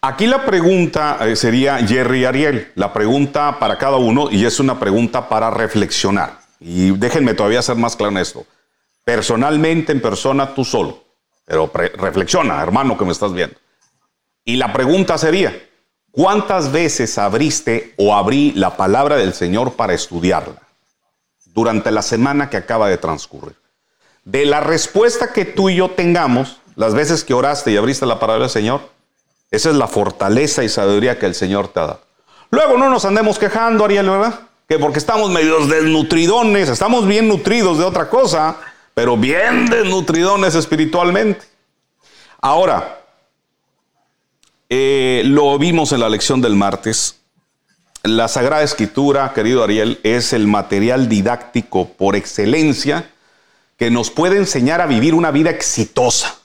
Aquí 0.02 0.28
la 0.28 0.46
pregunta 0.46 1.18
eh, 1.22 1.38
sería, 1.38 1.78
Jerry 1.78 2.26
Ariel, 2.26 2.74
la 2.76 2.92
pregunta 2.92 3.58
para 3.58 3.78
cada 3.78 3.96
uno 3.96 4.30
y 4.30 4.46
es 4.46 4.60
una 4.60 4.78
pregunta 4.78 5.30
para 5.30 5.50
reflexionar. 5.50 6.40
Y 6.60 6.92
déjenme 6.92 7.34
todavía 7.34 7.62
ser 7.62 7.78
más 7.78 7.96
claro 7.96 8.12
en 8.12 8.18
esto. 8.18 8.46
Personalmente, 9.06 9.94
en 9.94 10.02
persona, 10.02 10.54
tú 10.54 10.66
solo. 10.66 11.04
Pero 11.46 11.72
reflexiona, 11.96 12.62
hermano 12.62 12.98
que 12.98 13.06
me 13.06 13.14
estás 13.14 13.34
viendo. 13.34 13.56
Y 14.44 14.58
la 14.58 14.74
pregunta 14.74 15.18
sería, 15.18 15.58
¿cuántas 16.12 16.72
veces 16.74 17.18
abriste 17.18 17.94
o 17.98 18.14
abrí 18.14 18.52
la 18.52 18.76
palabra 18.76 19.16
del 19.16 19.34
Señor 19.34 19.74
para 19.74 19.94
estudiarla 19.94 20.62
durante 21.46 21.92
la 21.92 22.02
semana 22.02 22.50
que 22.50 22.58
acaba 22.58 22.90
de 22.90 22.98
transcurrir? 22.98 23.63
De 24.26 24.46
la 24.46 24.62
respuesta 24.62 25.34
que 25.34 25.46
tú 25.46 25.70
y 25.70 25.76
yo 25.76 25.92
tengamos, 25.92 26.58
las 26.76 26.94
veces 26.94 27.24
que 27.24 27.34
oraste 27.34 27.72
y 27.72 27.78
abriste 27.78 28.06
la 28.06 28.20
palabra 28.20 28.44
del 28.44 28.50
Señor, 28.50 28.90
esa 29.52 29.70
es 29.70 29.76
la 29.76 29.88
fortaleza 29.88 30.64
y 30.64 30.70
sabiduría 30.70 31.20
que 31.20 31.26
el 31.26 31.36
Señor 31.36 31.68
te 31.68 31.80
ha 31.80 31.88
dado. 31.88 32.02
Luego 32.50 32.78
no 32.78 32.90
nos 32.90 33.06
andemos 33.06 33.38
quejando, 33.38 33.86
Ariel, 33.86 34.10
¿verdad? 34.10 34.40
Que 34.68 34.80
porque 34.80 35.00
estamos 35.00 35.30
medios 35.30 35.70
desnutridones, 35.70 36.70
estamos 36.70 37.06
bien 37.06 37.28
nutridos 37.28 37.78
de 37.78 37.84
otra 37.84 38.10
cosa, 38.10 38.58
pero 38.94 39.18
bien 39.18 39.66
desnutridones 39.66 40.56
espiritualmente. 40.56 41.46
Ahora, 42.42 43.02
eh, 44.70 45.22
lo 45.26 45.58
vimos 45.60 45.92
en 45.92 46.00
la 46.00 46.10
lección 46.10 46.42
del 46.42 46.56
martes. 46.56 47.20
La 48.04 48.28
Sagrada 48.28 48.64
Escritura, 48.64 49.34
querido 49.34 49.64
Ariel, 49.64 50.00
es 50.04 50.34
el 50.34 50.48
material 50.48 51.10
didáctico 51.10 51.90
por 51.90 52.16
excelencia 52.16 53.13
que 53.84 53.92
nos 53.92 54.12
puede 54.12 54.38
enseñar 54.38 54.80
a 54.80 54.86
vivir 54.86 55.14
una 55.14 55.30
vida 55.30 55.50
exitosa. 55.50 56.38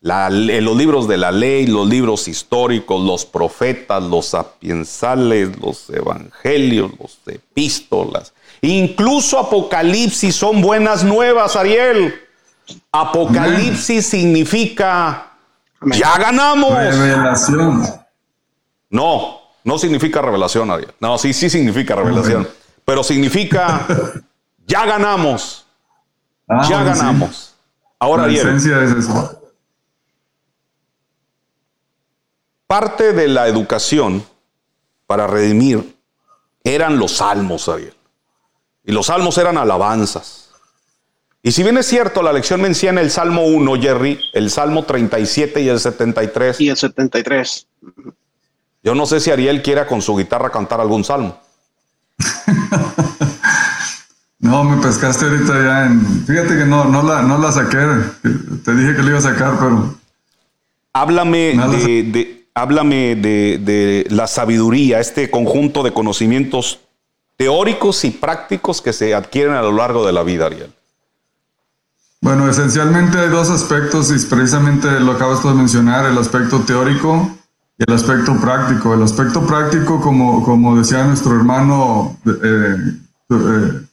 los 0.00 0.74
libros 0.74 1.06
de 1.06 1.18
la 1.18 1.30
ley, 1.32 1.66
los 1.66 1.86
libros 1.86 2.28
históricos, 2.28 3.04
los 3.04 3.26
profetas, 3.26 4.02
los 4.02 4.28
sapiensales, 4.28 5.58
los 5.60 5.90
evangelios, 5.90 6.92
los 6.98 7.18
epístolas, 7.26 8.32
incluso 8.62 9.38
Apocalipsis 9.38 10.34
son 10.34 10.62
buenas 10.62 11.04
nuevas, 11.04 11.56
Ariel. 11.56 12.14
Apocalipsis 12.90 14.06
significa 14.06 15.32
ya 15.92 16.16
ganamos. 16.16 16.72
Revelación. 16.72 17.84
No, 18.88 19.40
no 19.62 19.78
significa 19.78 20.22
revelación, 20.22 20.70
Ariel. 20.70 20.94
No, 21.00 21.18
sí, 21.18 21.34
sí 21.34 21.50
significa 21.50 21.96
revelación. 21.96 22.48
Pero 22.86 23.04
significa 23.04 23.86
ya 24.66 24.86
ganamos. 24.86 25.66
Ah, 26.50 26.66
ya 26.68 26.82
ganamos. 26.82 27.54
Ahora, 27.98 28.24
Ariel. 28.24 28.56
es 28.56 28.66
eso. 28.66 29.40
Parte 32.66 33.12
de 33.12 33.28
la 33.28 33.46
educación 33.46 34.24
para 35.06 35.26
redimir 35.26 35.96
eran 36.64 36.98
los 36.98 37.12
salmos, 37.18 37.68
Ariel. 37.68 37.94
Y 38.84 38.92
los 38.92 39.06
salmos 39.06 39.38
eran 39.38 39.58
alabanzas. 39.58 40.50
Y 41.42 41.52
si 41.52 41.62
bien 41.62 41.78
es 41.78 41.86
cierto, 41.86 42.22
la 42.22 42.32
lección 42.32 42.60
menciona 42.60 43.00
el 43.00 43.10
Salmo 43.10 43.44
1, 43.44 43.80
Jerry, 43.80 44.20
el 44.32 44.50
Salmo 44.50 44.84
37 44.84 45.62
y 45.62 45.68
el 45.68 45.80
73. 45.80 46.60
Y 46.60 46.68
el 46.68 46.76
73. 46.76 47.66
Yo 48.82 48.94
no 48.94 49.06
sé 49.06 49.20
si 49.20 49.30
Ariel 49.30 49.62
quiera 49.62 49.86
con 49.86 50.02
su 50.02 50.16
guitarra 50.16 50.50
cantar 50.50 50.80
algún 50.80 51.04
salmo. 51.04 51.38
No, 54.50 54.64
me 54.64 54.82
pescaste 54.82 55.26
ahorita 55.26 55.62
ya 55.62 55.86
en... 55.86 56.26
Fíjate 56.26 56.58
que 56.58 56.64
no, 56.64 56.84
no, 56.86 57.04
la, 57.04 57.22
no 57.22 57.38
la 57.38 57.52
saqué. 57.52 57.78
Te 58.64 58.74
dije 58.74 58.96
que 58.96 59.02
la 59.02 59.10
iba 59.10 59.18
a 59.18 59.22
sacar, 59.22 59.56
pero... 59.60 59.94
Háblame 60.92 61.54
de, 61.54 62.48
háblame 62.52 63.14
de, 63.14 64.06
la 64.10 64.26
sabiduría, 64.26 64.98
este 64.98 65.30
conjunto 65.30 65.84
de 65.84 65.92
conocimientos 65.92 66.80
teóricos 67.36 68.04
y 68.04 68.10
prácticos 68.10 68.82
que 68.82 68.92
se 68.92 69.14
adquieren 69.14 69.54
a 69.54 69.62
lo 69.62 69.70
largo 69.70 70.04
de 70.04 70.12
la 70.12 70.24
vida, 70.24 70.46
Ariel. 70.46 70.74
Bueno, 72.20 72.50
esencialmente 72.50 73.18
hay 73.18 73.28
dos 73.28 73.50
aspectos 73.50 74.10
y 74.10 74.26
precisamente 74.26 74.98
lo 74.98 75.12
acabas 75.12 75.44
de 75.44 75.54
mencionar, 75.54 76.06
el 76.06 76.18
aspecto 76.18 76.60
teórico 76.62 77.30
y 77.78 77.84
el 77.86 77.94
aspecto 77.94 78.36
práctico. 78.40 78.94
El 78.94 79.04
aspecto 79.04 79.46
práctico, 79.46 80.00
como, 80.00 80.44
como 80.44 80.76
decía 80.76 81.04
nuestro 81.04 81.36
hermano, 81.36 82.18
eh, 82.26 82.76
eh, 83.30 83.89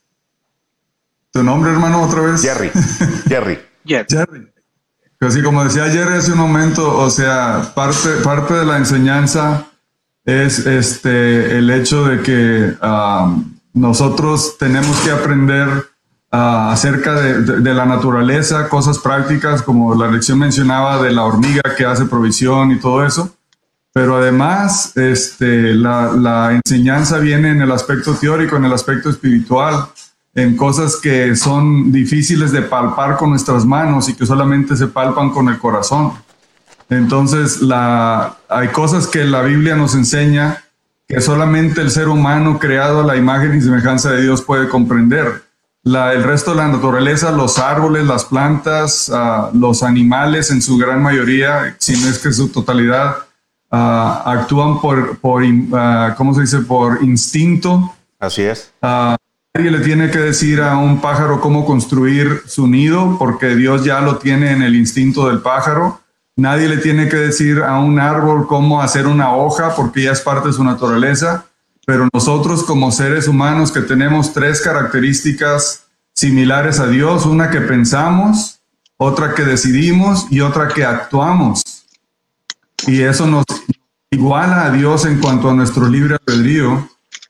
¿tu 1.38 1.43
nombre 1.43 1.71
hermano 1.71 2.02
otra 2.02 2.21
vez? 2.21 2.41
Jerry. 2.41 2.71
Jerry. 3.30 3.60
Jerry. 3.86 4.52
Así 5.19 5.43
como 5.43 5.63
decía 5.63 5.84
ayer 5.84 6.08
hace 6.08 6.32
un 6.32 6.39
momento, 6.39 6.97
o 6.97 7.12
sea, 7.12 7.73
parte, 7.76 8.10
parte 8.23 8.56
de 8.56 8.65
la 8.65 8.78
enseñanza 8.78 9.67
es 10.26 10.65
este, 10.65 11.60
el 11.60 11.69
hecho 11.69 12.06
de 12.06 12.23
que 12.23 12.76
um, 12.84 13.56
nosotros 13.73 14.58
tenemos 14.58 14.97
que 15.02 15.12
aprender 15.12 15.67
uh, 16.32 16.71
acerca 16.71 17.13
de, 17.13 17.62
de, 17.62 17.73
la 17.76 17.86
naturaleza, 17.86 18.67
cosas 18.67 18.97
prácticas, 18.97 19.62
como 19.62 19.93
la 19.93 20.10
lección 20.10 20.39
mencionaba 20.39 21.04
de 21.04 21.12
la 21.12 21.23
hormiga 21.23 21.62
que 21.78 21.86
hace 21.86 22.06
provisión 22.06 22.71
y 22.71 22.80
todo 22.80 23.06
eso. 23.06 23.32
Pero 23.93 24.17
además, 24.17 24.97
este, 24.97 25.76
la, 25.76 26.13
la 26.13 26.60
enseñanza 26.65 27.19
viene 27.19 27.50
en 27.50 27.62
el 27.62 27.71
aspecto 27.71 28.15
teórico, 28.15 28.56
en 28.58 28.65
el 28.65 28.73
aspecto 28.73 29.12
espiritual 29.12 29.88
en 30.38 30.56
cosas 30.56 30.97
que 30.97 31.36
son 31.36 31.91
difíciles 31.91 32.52
de 32.52 32.62
palpar 32.62 33.17
con 33.17 33.32
nuestras 33.32 33.65
manos 33.65 34.08
y 34.08 34.13
que 34.13 34.23
solamente 34.23 34.76
se 34.76 34.86
palpan 34.86 35.32
con 35.32 35.50
el 35.50 35.58
corazón. 35.58 36.13
Entonces, 36.89 37.60
la, 37.63 38.38
hay 38.47 38.67
cosas 38.67 39.08
que 39.08 39.26
la 39.26 39.41
Biblia 39.41 39.76
nos 39.76 39.95
enseña 39.95 40.63
que 41.08 41.21
solamente 41.21 41.82
el 41.82 41.89
ser 41.89 42.08
humano 42.08 42.60
creado 42.60 43.02
a 43.02 43.04
la 43.04 43.15
imagen 43.15 43.56
y 43.56 43.62
semejanza 43.62 44.12
de 44.12 44.21
Dios 44.21 44.43
puede 44.43 44.69
comprender. 44.69 45.43
La, 45.82 46.13
el 46.13 46.23
resto 46.23 46.52
de 46.52 46.58
la 46.58 46.67
naturaleza, 46.67 47.32
los 47.32 47.58
árboles, 47.58 48.06
las 48.06 48.26
plantas, 48.26 49.10
uh, 49.10 49.58
los 49.58 49.82
animales 49.82 50.52
en 50.52 50.62
su 50.62 50.78
gran 50.78 51.02
mayoría, 51.02 51.76
si 51.80 52.00
no 52.00 52.10
es 52.10 52.19
que 52.19 52.32
su 52.32 52.50
totalidad, 52.50 53.15
uh, 53.71 53.76
actúan 54.30 54.82
por, 54.82 55.17
por 55.17 55.41
uh, 55.41 56.15
¿cómo 56.15 56.36
se 56.36 56.41
dice? 56.41 56.60
Por 56.60 57.04
instinto. 57.04 57.91
Así 58.19 58.43
es. 58.43 58.71
Nadie 59.57 59.71
le 59.71 59.79
tiene 59.79 60.11
que 60.11 60.19
decir 60.19 60.61
a 60.61 60.77
un 60.77 61.01
pájaro 61.01 61.41
cómo 61.41 61.65
construir 61.65 62.43
su 62.45 62.67
nido, 62.67 63.15
porque 63.17 63.55
Dios 63.55 63.83
ya 63.83 64.01
lo 64.01 64.17
tiene 64.17 64.51
en 64.51 64.61
el 64.61 64.75
instinto 64.75 65.27
del 65.27 65.39
pájaro. 65.39 65.99
Nadie 66.35 66.69
le 66.69 66.77
tiene 66.77 67.09
que 67.09 67.15
decir 67.15 67.63
a 67.63 67.79
un 67.79 67.99
árbol 67.99 68.45
cómo 68.45 68.83
hacer 68.83 69.07
una 69.07 69.33
hoja, 69.33 69.75
porque 69.75 70.03
ya 70.03 70.11
es 70.11 70.21
parte 70.21 70.49
de 70.49 70.53
su 70.53 70.63
naturaleza. 70.63 71.45
Pero 71.87 72.07
nosotros 72.13 72.61
como 72.65 72.91
seres 72.91 73.27
humanos 73.27 73.71
que 73.71 73.81
tenemos 73.81 74.31
tres 74.31 74.61
características 74.61 75.85
similares 76.13 76.79
a 76.79 76.85
Dios, 76.85 77.25
una 77.25 77.49
que 77.49 77.61
pensamos, 77.61 78.59
otra 78.97 79.33
que 79.33 79.41
decidimos 79.41 80.27
y 80.29 80.41
otra 80.41 80.67
que 80.67 80.85
actuamos. 80.85 81.63
Y 82.85 83.01
eso 83.01 83.25
nos 83.25 83.45
iguala 84.11 84.65
a 84.65 84.69
Dios 84.69 85.05
en 85.05 85.19
cuanto 85.19 85.49
a 85.49 85.55
nuestro 85.55 85.89
libre 85.89 86.17
albedrío 86.27 86.87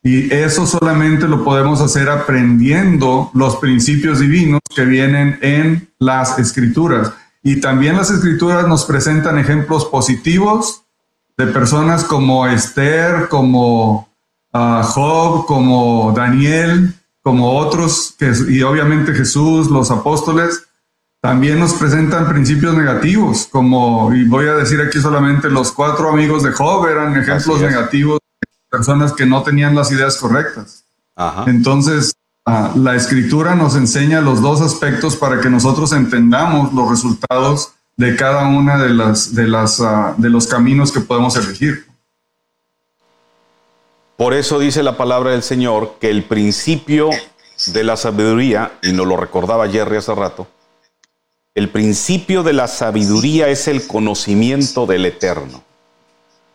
y 0.08 0.34
eso 0.34 0.66
solamente 0.66 1.28
lo 1.28 1.44
podemos 1.44 1.82
hacer 1.82 2.10
aprendiendo 2.10 3.30
los 3.34 3.58
principios 3.58 4.20
divinos 4.20 4.62
que 4.74 4.86
vienen 4.86 5.38
en 5.42 5.90
las 6.00 6.40
escrituras. 6.40 7.12
Y 7.44 7.60
también 7.60 7.98
las 7.98 8.10
escrituras 8.10 8.70
nos 8.70 8.86
presentan 8.86 9.38
ejemplos 9.38 9.84
positivos 9.84 10.84
de 11.36 11.48
personas 11.48 12.06
como 12.06 12.48
Esther, 12.48 13.28
como 13.28 14.08
ah, 14.54 14.82
Job, 14.88 15.46
como 15.46 16.14
Daniel, 16.16 16.94
como 17.22 17.58
otros, 17.58 18.16
que, 18.18 18.32
y 18.48 18.62
obviamente 18.62 19.14
Jesús, 19.14 19.70
los 19.70 19.92
apóstoles, 19.92 20.64
también 21.20 21.60
nos 21.60 21.74
presentan 21.74 22.30
principios 22.30 22.78
negativos, 22.78 23.50
como, 23.52 24.14
y 24.16 24.24
voy 24.24 24.48
a 24.48 24.54
decir 24.54 24.80
aquí 24.80 25.02
solamente, 25.02 25.50
los 25.50 25.74
cuatro 25.74 26.10
amigos 26.10 26.44
de 26.44 26.54
Job 26.54 26.88
eran 26.88 27.18
ejemplos 27.18 27.60
negativos 27.60 28.20
personas 28.70 29.14
que 29.14 29.26
no 29.26 29.44
tenían 29.44 29.76
las 29.76 29.92
ideas 29.92 30.18
correctas. 30.18 30.86
Entonces, 31.48 32.16
ah, 32.46 32.72
la 32.76 32.96
escritura 32.96 33.56
nos 33.56 33.76
enseña 33.76 34.22
los 34.22 34.42
dos 34.42 34.62
aspectos 34.62 35.16
para 35.16 35.42
que 35.42 35.50
nosotros 35.50 35.92
entendamos 35.94 36.74
los 36.74 36.90
resultados 36.90 37.72
de 37.96 38.16
cada 38.16 38.48
una 38.48 38.78
de 38.78 38.90
las 38.90 39.34
de 39.34 39.48
las 39.48 39.82
ah, 39.82 40.14
de 40.18 40.30
los 40.30 40.48
caminos 40.48 40.92
que 40.92 41.00
podemos 41.00 41.36
elegir. 41.36 41.88
Por 44.16 44.34
eso 44.34 44.60
dice 44.60 44.84
la 44.84 44.98
palabra 44.98 45.32
del 45.32 45.44
Señor 45.44 45.98
que 46.00 46.10
el 46.10 46.24
principio 46.24 47.10
de 47.68 47.84
la 47.84 47.98
sabiduría, 47.98 48.72
y 48.82 48.92
nos 48.92 49.08
lo 49.08 49.18
recordaba 49.18 49.68
Jerry 49.70 49.98
hace 49.98 50.14
rato, 50.14 50.48
el 51.56 51.70
principio 51.70 52.44
de 52.44 52.54
la 52.54 52.68
sabiduría 52.68 53.48
es 53.50 53.68
el 53.68 53.88
conocimiento 53.88 54.86
del 54.86 55.06
eterno. 55.06 55.64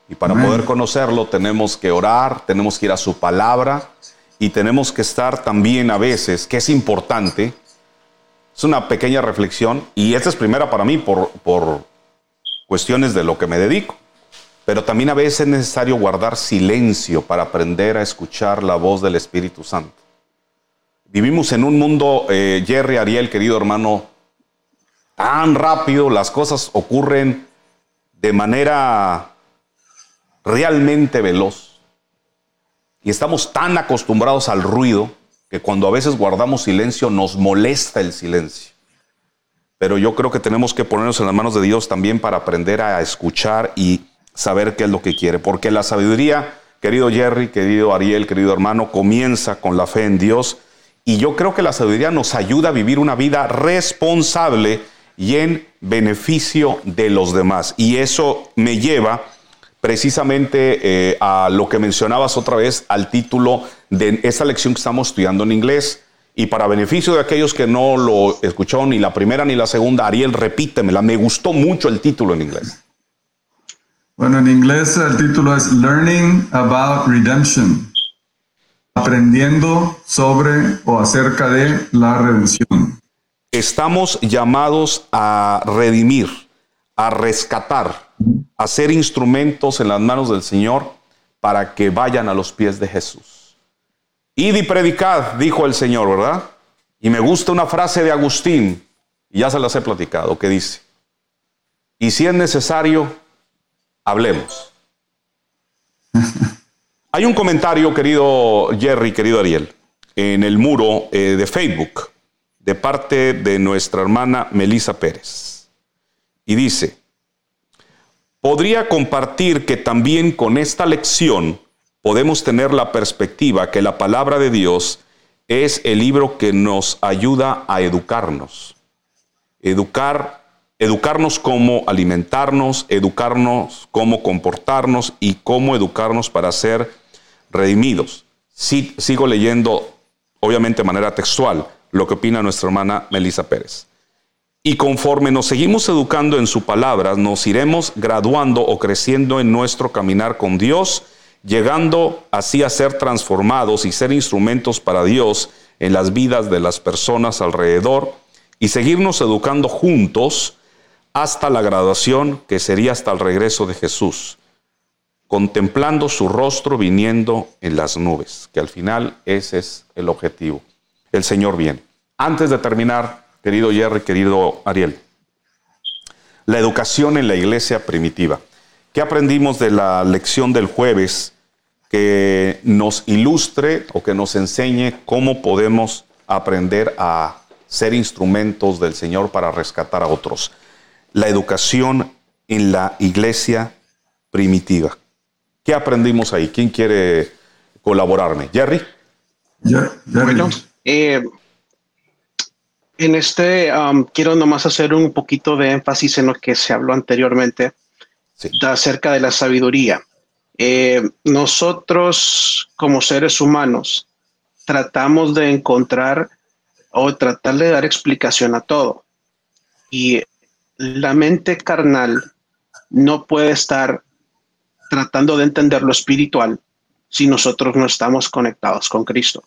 Y 0.08 0.14
para 0.14 0.34
poder 0.34 0.64
conocerlo 0.64 1.26
tenemos 1.26 1.76
que 1.76 1.90
orar, 1.90 2.44
tenemos 2.44 2.78
que 2.78 2.86
ir 2.86 2.92
a 2.92 2.96
su 2.96 3.18
palabra 3.18 3.88
y 4.38 4.50
tenemos 4.50 4.92
que 4.92 5.02
estar 5.02 5.42
también 5.42 5.90
a 5.90 5.98
veces, 5.98 6.46
que 6.46 6.58
es 6.58 6.68
importante, 6.68 7.54
es 8.54 8.64
una 8.64 8.88
pequeña 8.88 9.22
reflexión 9.22 9.86
y 9.94 10.14
esta 10.14 10.28
es 10.28 10.36
primera 10.36 10.68
para 10.68 10.84
mí 10.84 10.98
por, 10.98 11.30
por 11.42 11.84
cuestiones 12.66 13.14
de 13.14 13.24
lo 13.24 13.38
que 13.38 13.46
me 13.46 13.58
dedico. 13.58 13.96
Pero 14.64 14.84
también 14.84 15.10
a 15.10 15.14
veces 15.14 15.40
es 15.40 15.46
necesario 15.48 15.96
guardar 15.96 16.36
silencio 16.36 17.22
para 17.22 17.44
aprender 17.44 17.96
a 17.96 18.02
escuchar 18.02 18.62
la 18.62 18.76
voz 18.76 19.02
del 19.02 19.16
Espíritu 19.16 19.64
Santo. 19.64 19.92
Vivimos 21.06 21.52
en 21.52 21.64
un 21.64 21.78
mundo, 21.78 22.26
eh, 22.30 22.64
Jerry, 22.66 22.96
Ariel, 22.96 23.28
querido 23.28 23.56
hermano, 23.56 24.06
tan 25.14 25.54
rápido, 25.54 26.08
las 26.08 26.30
cosas 26.30 26.70
ocurren 26.72 27.46
de 28.12 28.32
manera 28.32 29.31
realmente 30.44 31.20
veloz. 31.20 31.80
Y 33.02 33.10
estamos 33.10 33.52
tan 33.52 33.76
acostumbrados 33.78 34.48
al 34.48 34.62
ruido 34.62 35.10
que 35.50 35.60
cuando 35.60 35.86
a 35.86 35.90
veces 35.90 36.16
guardamos 36.16 36.62
silencio 36.62 37.10
nos 37.10 37.36
molesta 37.36 38.00
el 38.00 38.12
silencio. 38.12 38.72
Pero 39.78 39.98
yo 39.98 40.14
creo 40.14 40.30
que 40.30 40.38
tenemos 40.38 40.74
que 40.74 40.84
ponernos 40.84 41.18
en 41.20 41.26
las 41.26 41.34
manos 41.34 41.54
de 41.54 41.60
Dios 41.60 41.88
también 41.88 42.20
para 42.20 42.38
aprender 42.38 42.80
a 42.80 43.00
escuchar 43.00 43.72
y 43.74 44.02
saber 44.32 44.76
qué 44.76 44.84
es 44.84 44.90
lo 44.90 45.02
que 45.02 45.16
quiere. 45.16 45.40
Porque 45.40 45.70
la 45.72 45.82
sabiduría, 45.82 46.54
querido 46.80 47.10
Jerry, 47.10 47.48
querido 47.48 47.92
Ariel, 47.92 48.26
querido 48.26 48.52
hermano, 48.52 48.92
comienza 48.92 49.56
con 49.56 49.76
la 49.76 49.86
fe 49.86 50.04
en 50.04 50.18
Dios. 50.18 50.58
Y 51.04 51.16
yo 51.16 51.34
creo 51.34 51.54
que 51.54 51.62
la 51.62 51.72
sabiduría 51.72 52.12
nos 52.12 52.36
ayuda 52.36 52.68
a 52.68 52.72
vivir 52.72 53.00
una 53.00 53.16
vida 53.16 53.48
responsable 53.48 54.80
y 55.16 55.36
en 55.36 55.66
beneficio 55.80 56.78
de 56.84 57.10
los 57.10 57.32
demás. 57.32 57.74
Y 57.76 57.96
eso 57.96 58.52
me 58.54 58.78
lleva 58.78 59.22
precisamente 59.82 60.78
eh, 60.80 61.16
a 61.20 61.48
lo 61.50 61.68
que 61.68 61.80
mencionabas 61.80 62.36
otra 62.36 62.54
vez, 62.54 62.84
al 62.88 63.10
título 63.10 63.64
de 63.90 64.20
esa 64.22 64.44
lección 64.44 64.74
que 64.74 64.78
estamos 64.78 65.08
estudiando 65.08 65.42
en 65.42 65.50
inglés. 65.50 66.04
Y 66.36 66.46
para 66.46 66.68
beneficio 66.68 67.14
de 67.14 67.20
aquellos 67.20 67.52
que 67.52 67.66
no 67.66 67.96
lo 67.96 68.38
escucharon 68.42 68.90
ni 68.90 69.00
la 69.00 69.12
primera 69.12 69.44
ni 69.44 69.56
la 69.56 69.66
segunda, 69.66 70.06
Ariel, 70.06 70.32
repítemela. 70.32 71.02
Me 71.02 71.16
gustó 71.16 71.52
mucho 71.52 71.88
el 71.88 71.98
título 72.00 72.32
en 72.32 72.42
inglés. 72.42 72.80
Bueno, 74.16 74.38
en 74.38 74.46
inglés 74.46 74.96
el 74.98 75.16
título 75.16 75.56
es 75.56 75.72
Learning 75.72 76.48
About 76.52 77.08
Redemption. 77.08 77.92
Aprendiendo 78.94 79.98
sobre 80.06 80.78
o 80.84 81.00
acerca 81.00 81.48
de 81.48 81.88
la 81.90 82.18
redención. 82.18 83.00
Estamos 83.50 84.20
llamados 84.20 85.08
a 85.10 85.60
redimir, 85.66 86.28
a 86.94 87.10
rescatar, 87.10 88.11
a 88.56 88.66
ser 88.66 88.90
instrumentos 88.90 89.80
en 89.80 89.88
las 89.88 90.00
manos 90.00 90.30
del 90.30 90.42
Señor 90.42 90.92
para 91.40 91.74
que 91.74 91.90
vayan 91.90 92.28
a 92.28 92.34
los 92.34 92.52
pies 92.52 92.78
de 92.78 92.88
Jesús. 92.88 93.56
Id 94.34 94.54
y 94.54 94.62
predicad, 94.62 95.34
dijo 95.34 95.66
el 95.66 95.74
Señor, 95.74 96.08
¿verdad? 96.08 96.44
Y 97.00 97.10
me 97.10 97.20
gusta 97.20 97.52
una 97.52 97.66
frase 97.66 98.02
de 98.02 98.12
Agustín, 98.12 98.86
y 99.30 99.40
ya 99.40 99.50
se 99.50 99.58
las 99.58 99.74
he 99.74 99.80
platicado, 99.80 100.38
que 100.38 100.48
dice, 100.48 100.80
y 101.98 102.10
si 102.10 102.26
es 102.26 102.34
necesario, 102.34 103.12
hablemos. 104.04 104.72
Hay 107.12 107.24
un 107.24 107.34
comentario, 107.34 107.92
querido 107.92 108.70
Jerry, 108.78 109.12
querido 109.12 109.40
Ariel, 109.40 109.74
en 110.14 110.44
el 110.44 110.58
muro 110.58 111.08
eh, 111.12 111.36
de 111.36 111.46
Facebook, 111.46 112.10
de 112.58 112.74
parte 112.74 113.32
de 113.32 113.58
nuestra 113.58 114.00
hermana 114.00 114.48
Melisa 114.52 114.98
Pérez. 114.98 115.68
Y 116.46 116.54
dice, 116.54 117.01
podría 118.42 118.88
compartir 118.88 119.64
que 119.64 119.78
también 119.78 120.32
con 120.32 120.58
esta 120.58 120.84
lección 120.84 121.58
podemos 122.02 122.42
tener 122.42 122.74
la 122.74 122.92
perspectiva 122.92 123.70
que 123.70 123.80
la 123.80 123.96
palabra 123.96 124.38
de 124.38 124.50
Dios 124.50 124.98
es 125.46 125.80
el 125.84 126.00
libro 126.00 126.36
que 126.38 126.52
nos 126.52 126.98
ayuda 127.00 127.64
a 127.68 127.80
educarnos. 127.80 128.74
Educar, 129.60 130.44
educarnos 130.80 131.38
cómo 131.38 131.84
alimentarnos, 131.86 132.84
educarnos 132.88 133.88
cómo 133.92 134.24
comportarnos 134.24 135.12
y 135.20 135.34
cómo 135.34 135.76
educarnos 135.76 136.28
para 136.28 136.50
ser 136.50 136.92
redimidos. 137.48 138.24
Sigo 138.52 139.28
leyendo, 139.28 139.94
obviamente 140.40 140.82
de 140.82 140.86
manera 140.86 141.14
textual, 141.14 141.68
lo 141.92 142.08
que 142.08 142.14
opina 142.14 142.42
nuestra 142.42 142.66
hermana 142.66 143.06
Melissa 143.10 143.44
Pérez. 143.44 143.86
Y 144.64 144.76
conforme 144.76 145.32
nos 145.32 145.46
seguimos 145.46 145.88
educando 145.88 146.38
en 146.38 146.46
su 146.46 146.62
palabra, 146.62 147.16
nos 147.16 147.48
iremos 147.48 147.92
graduando 147.96 148.60
o 148.60 148.78
creciendo 148.78 149.40
en 149.40 149.50
nuestro 149.50 149.90
caminar 149.90 150.36
con 150.36 150.56
Dios, 150.56 151.02
llegando 151.42 152.24
así 152.30 152.62
a 152.62 152.70
ser 152.70 152.96
transformados 152.96 153.84
y 153.84 153.90
ser 153.90 154.12
instrumentos 154.12 154.78
para 154.78 155.02
Dios 155.02 155.50
en 155.80 155.92
las 155.92 156.12
vidas 156.12 156.48
de 156.48 156.60
las 156.60 156.78
personas 156.78 157.40
alrededor 157.40 158.14
y 158.60 158.68
seguirnos 158.68 159.20
educando 159.20 159.68
juntos 159.68 160.58
hasta 161.12 161.50
la 161.50 161.60
graduación 161.60 162.40
que 162.46 162.60
sería 162.60 162.92
hasta 162.92 163.10
el 163.10 163.18
regreso 163.18 163.66
de 163.66 163.74
Jesús, 163.74 164.38
contemplando 165.26 166.08
su 166.08 166.28
rostro 166.28 166.78
viniendo 166.78 167.48
en 167.60 167.74
las 167.74 167.96
nubes, 167.96 168.48
que 168.54 168.60
al 168.60 168.68
final 168.68 169.16
ese 169.24 169.58
es 169.58 169.86
el 169.96 170.08
objetivo. 170.08 170.62
El 171.10 171.24
Señor 171.24 171.56
viene. 171.56 171.82
Antes 172.16 172.48
de 172.48 172.58
terminar, 172.58 173.21
querido 173.42 173.70
Jerry, 173.72 174.00
querido 174.00 174.62
Ariel, 174.64 174.98
la 176.46 176.58
educación 176.58 177.18
en 177.18 177.28
la 177.28 177.34
iglesia 177.34 177.84
primitiva. 177.84 178.40
¿Qué 178.92 179.00
aprendimos 179.00 179.58
de 179.58 179.70
la 179.70 180.04
lección 180.04 180.52
del 180.52 180.66
jueves 180.66 181.32
que 181.90 182.58
nos 182.62 183.04
ilustre 183.06 183.86
o 183.92 184.02
que 184.02 184.14
nos 184.14 184.34
enseñe 184.34 185.00
cómo 185.04 185.42
podemos 185.42 186.06
aprender 186.26 186.94
a 186.96 187.42
ser 187.72 187.94
instrumentos 187.94 188.80
del 188.80 188.94
Señor 188.94 189.30
para 189.30 189.50
rescatar 189.50 190.02
a 190.02 190.06
otros. 190.06 190.52
La 191.12 191.28
educación 191.28 192.12
en 192.48 192.72
la 192.72 192.96
iglesia 192.98 193.74
primitiva. 194.30 194.96
¿Qué 195.62 195.74
aprendimos 195.74 196.32
ahí? 196.32 196.48
¿Quién 196.48 196.68
quiere 196.68 197.32
colaborarme? 197.80 198.50
Jerry. 198.52 198.80
Bueno, 200.04 200.50
eh, 200.84 201.22
en 203.04 203.14
este 203.14 203.76
um, 203.76 204.04
quiero 204.04 204.34
nomás 204.34 204.66
hacer 204.66 204.94
un 204.94 205.12
poquito 205.12 205.56
de 205.56 205.70
énfasis 205.70 206.18
en 206.18 206.26
lo 206.26 206.34
que 206.34 206.54
se 206.54 206.72
habló 206.72 206.92
anteriormente 206.92 207.72
acerca 208.62 209.12
de 209.12 209.20
la 209.20 209.30
sabiduría. 209.30 210.02
Eh, 210.58 211.02
nosotros 211.24 212.70
como 212.76 213.00
seres 213.00 213.40
humanos 213.40 214.08
tratamos 214.64 215.34
de 215.34 215.50
encontrar 215.50 216.28
o 216.90 217.16
tratar 217.16 217.56
de 217.56 217.70
dar 217.70 217.84
explicación 217.84 218.54
a 218.54 218.60
todo. 218.60 219.04
Y 219.90 220.22
la 220.76 221.14
mente 221.14 221.56
carnal 221.56 222.32
no 222.90 223.26
puede 223.26 223.50
estar 223.52 224.02
tratando 224.90 225.36
de 225.36 225.44
entender 225.44 225.82
lo 225.82 225.92
espiritual 225.92 226.60
si 227.08 227.26
nosotros 227.26 227.74
no 227.76 227.86
estamos 227.86 228.28
conectados 228.28 228.88
con 228.88 229.04
Cristo. 229.04 229.42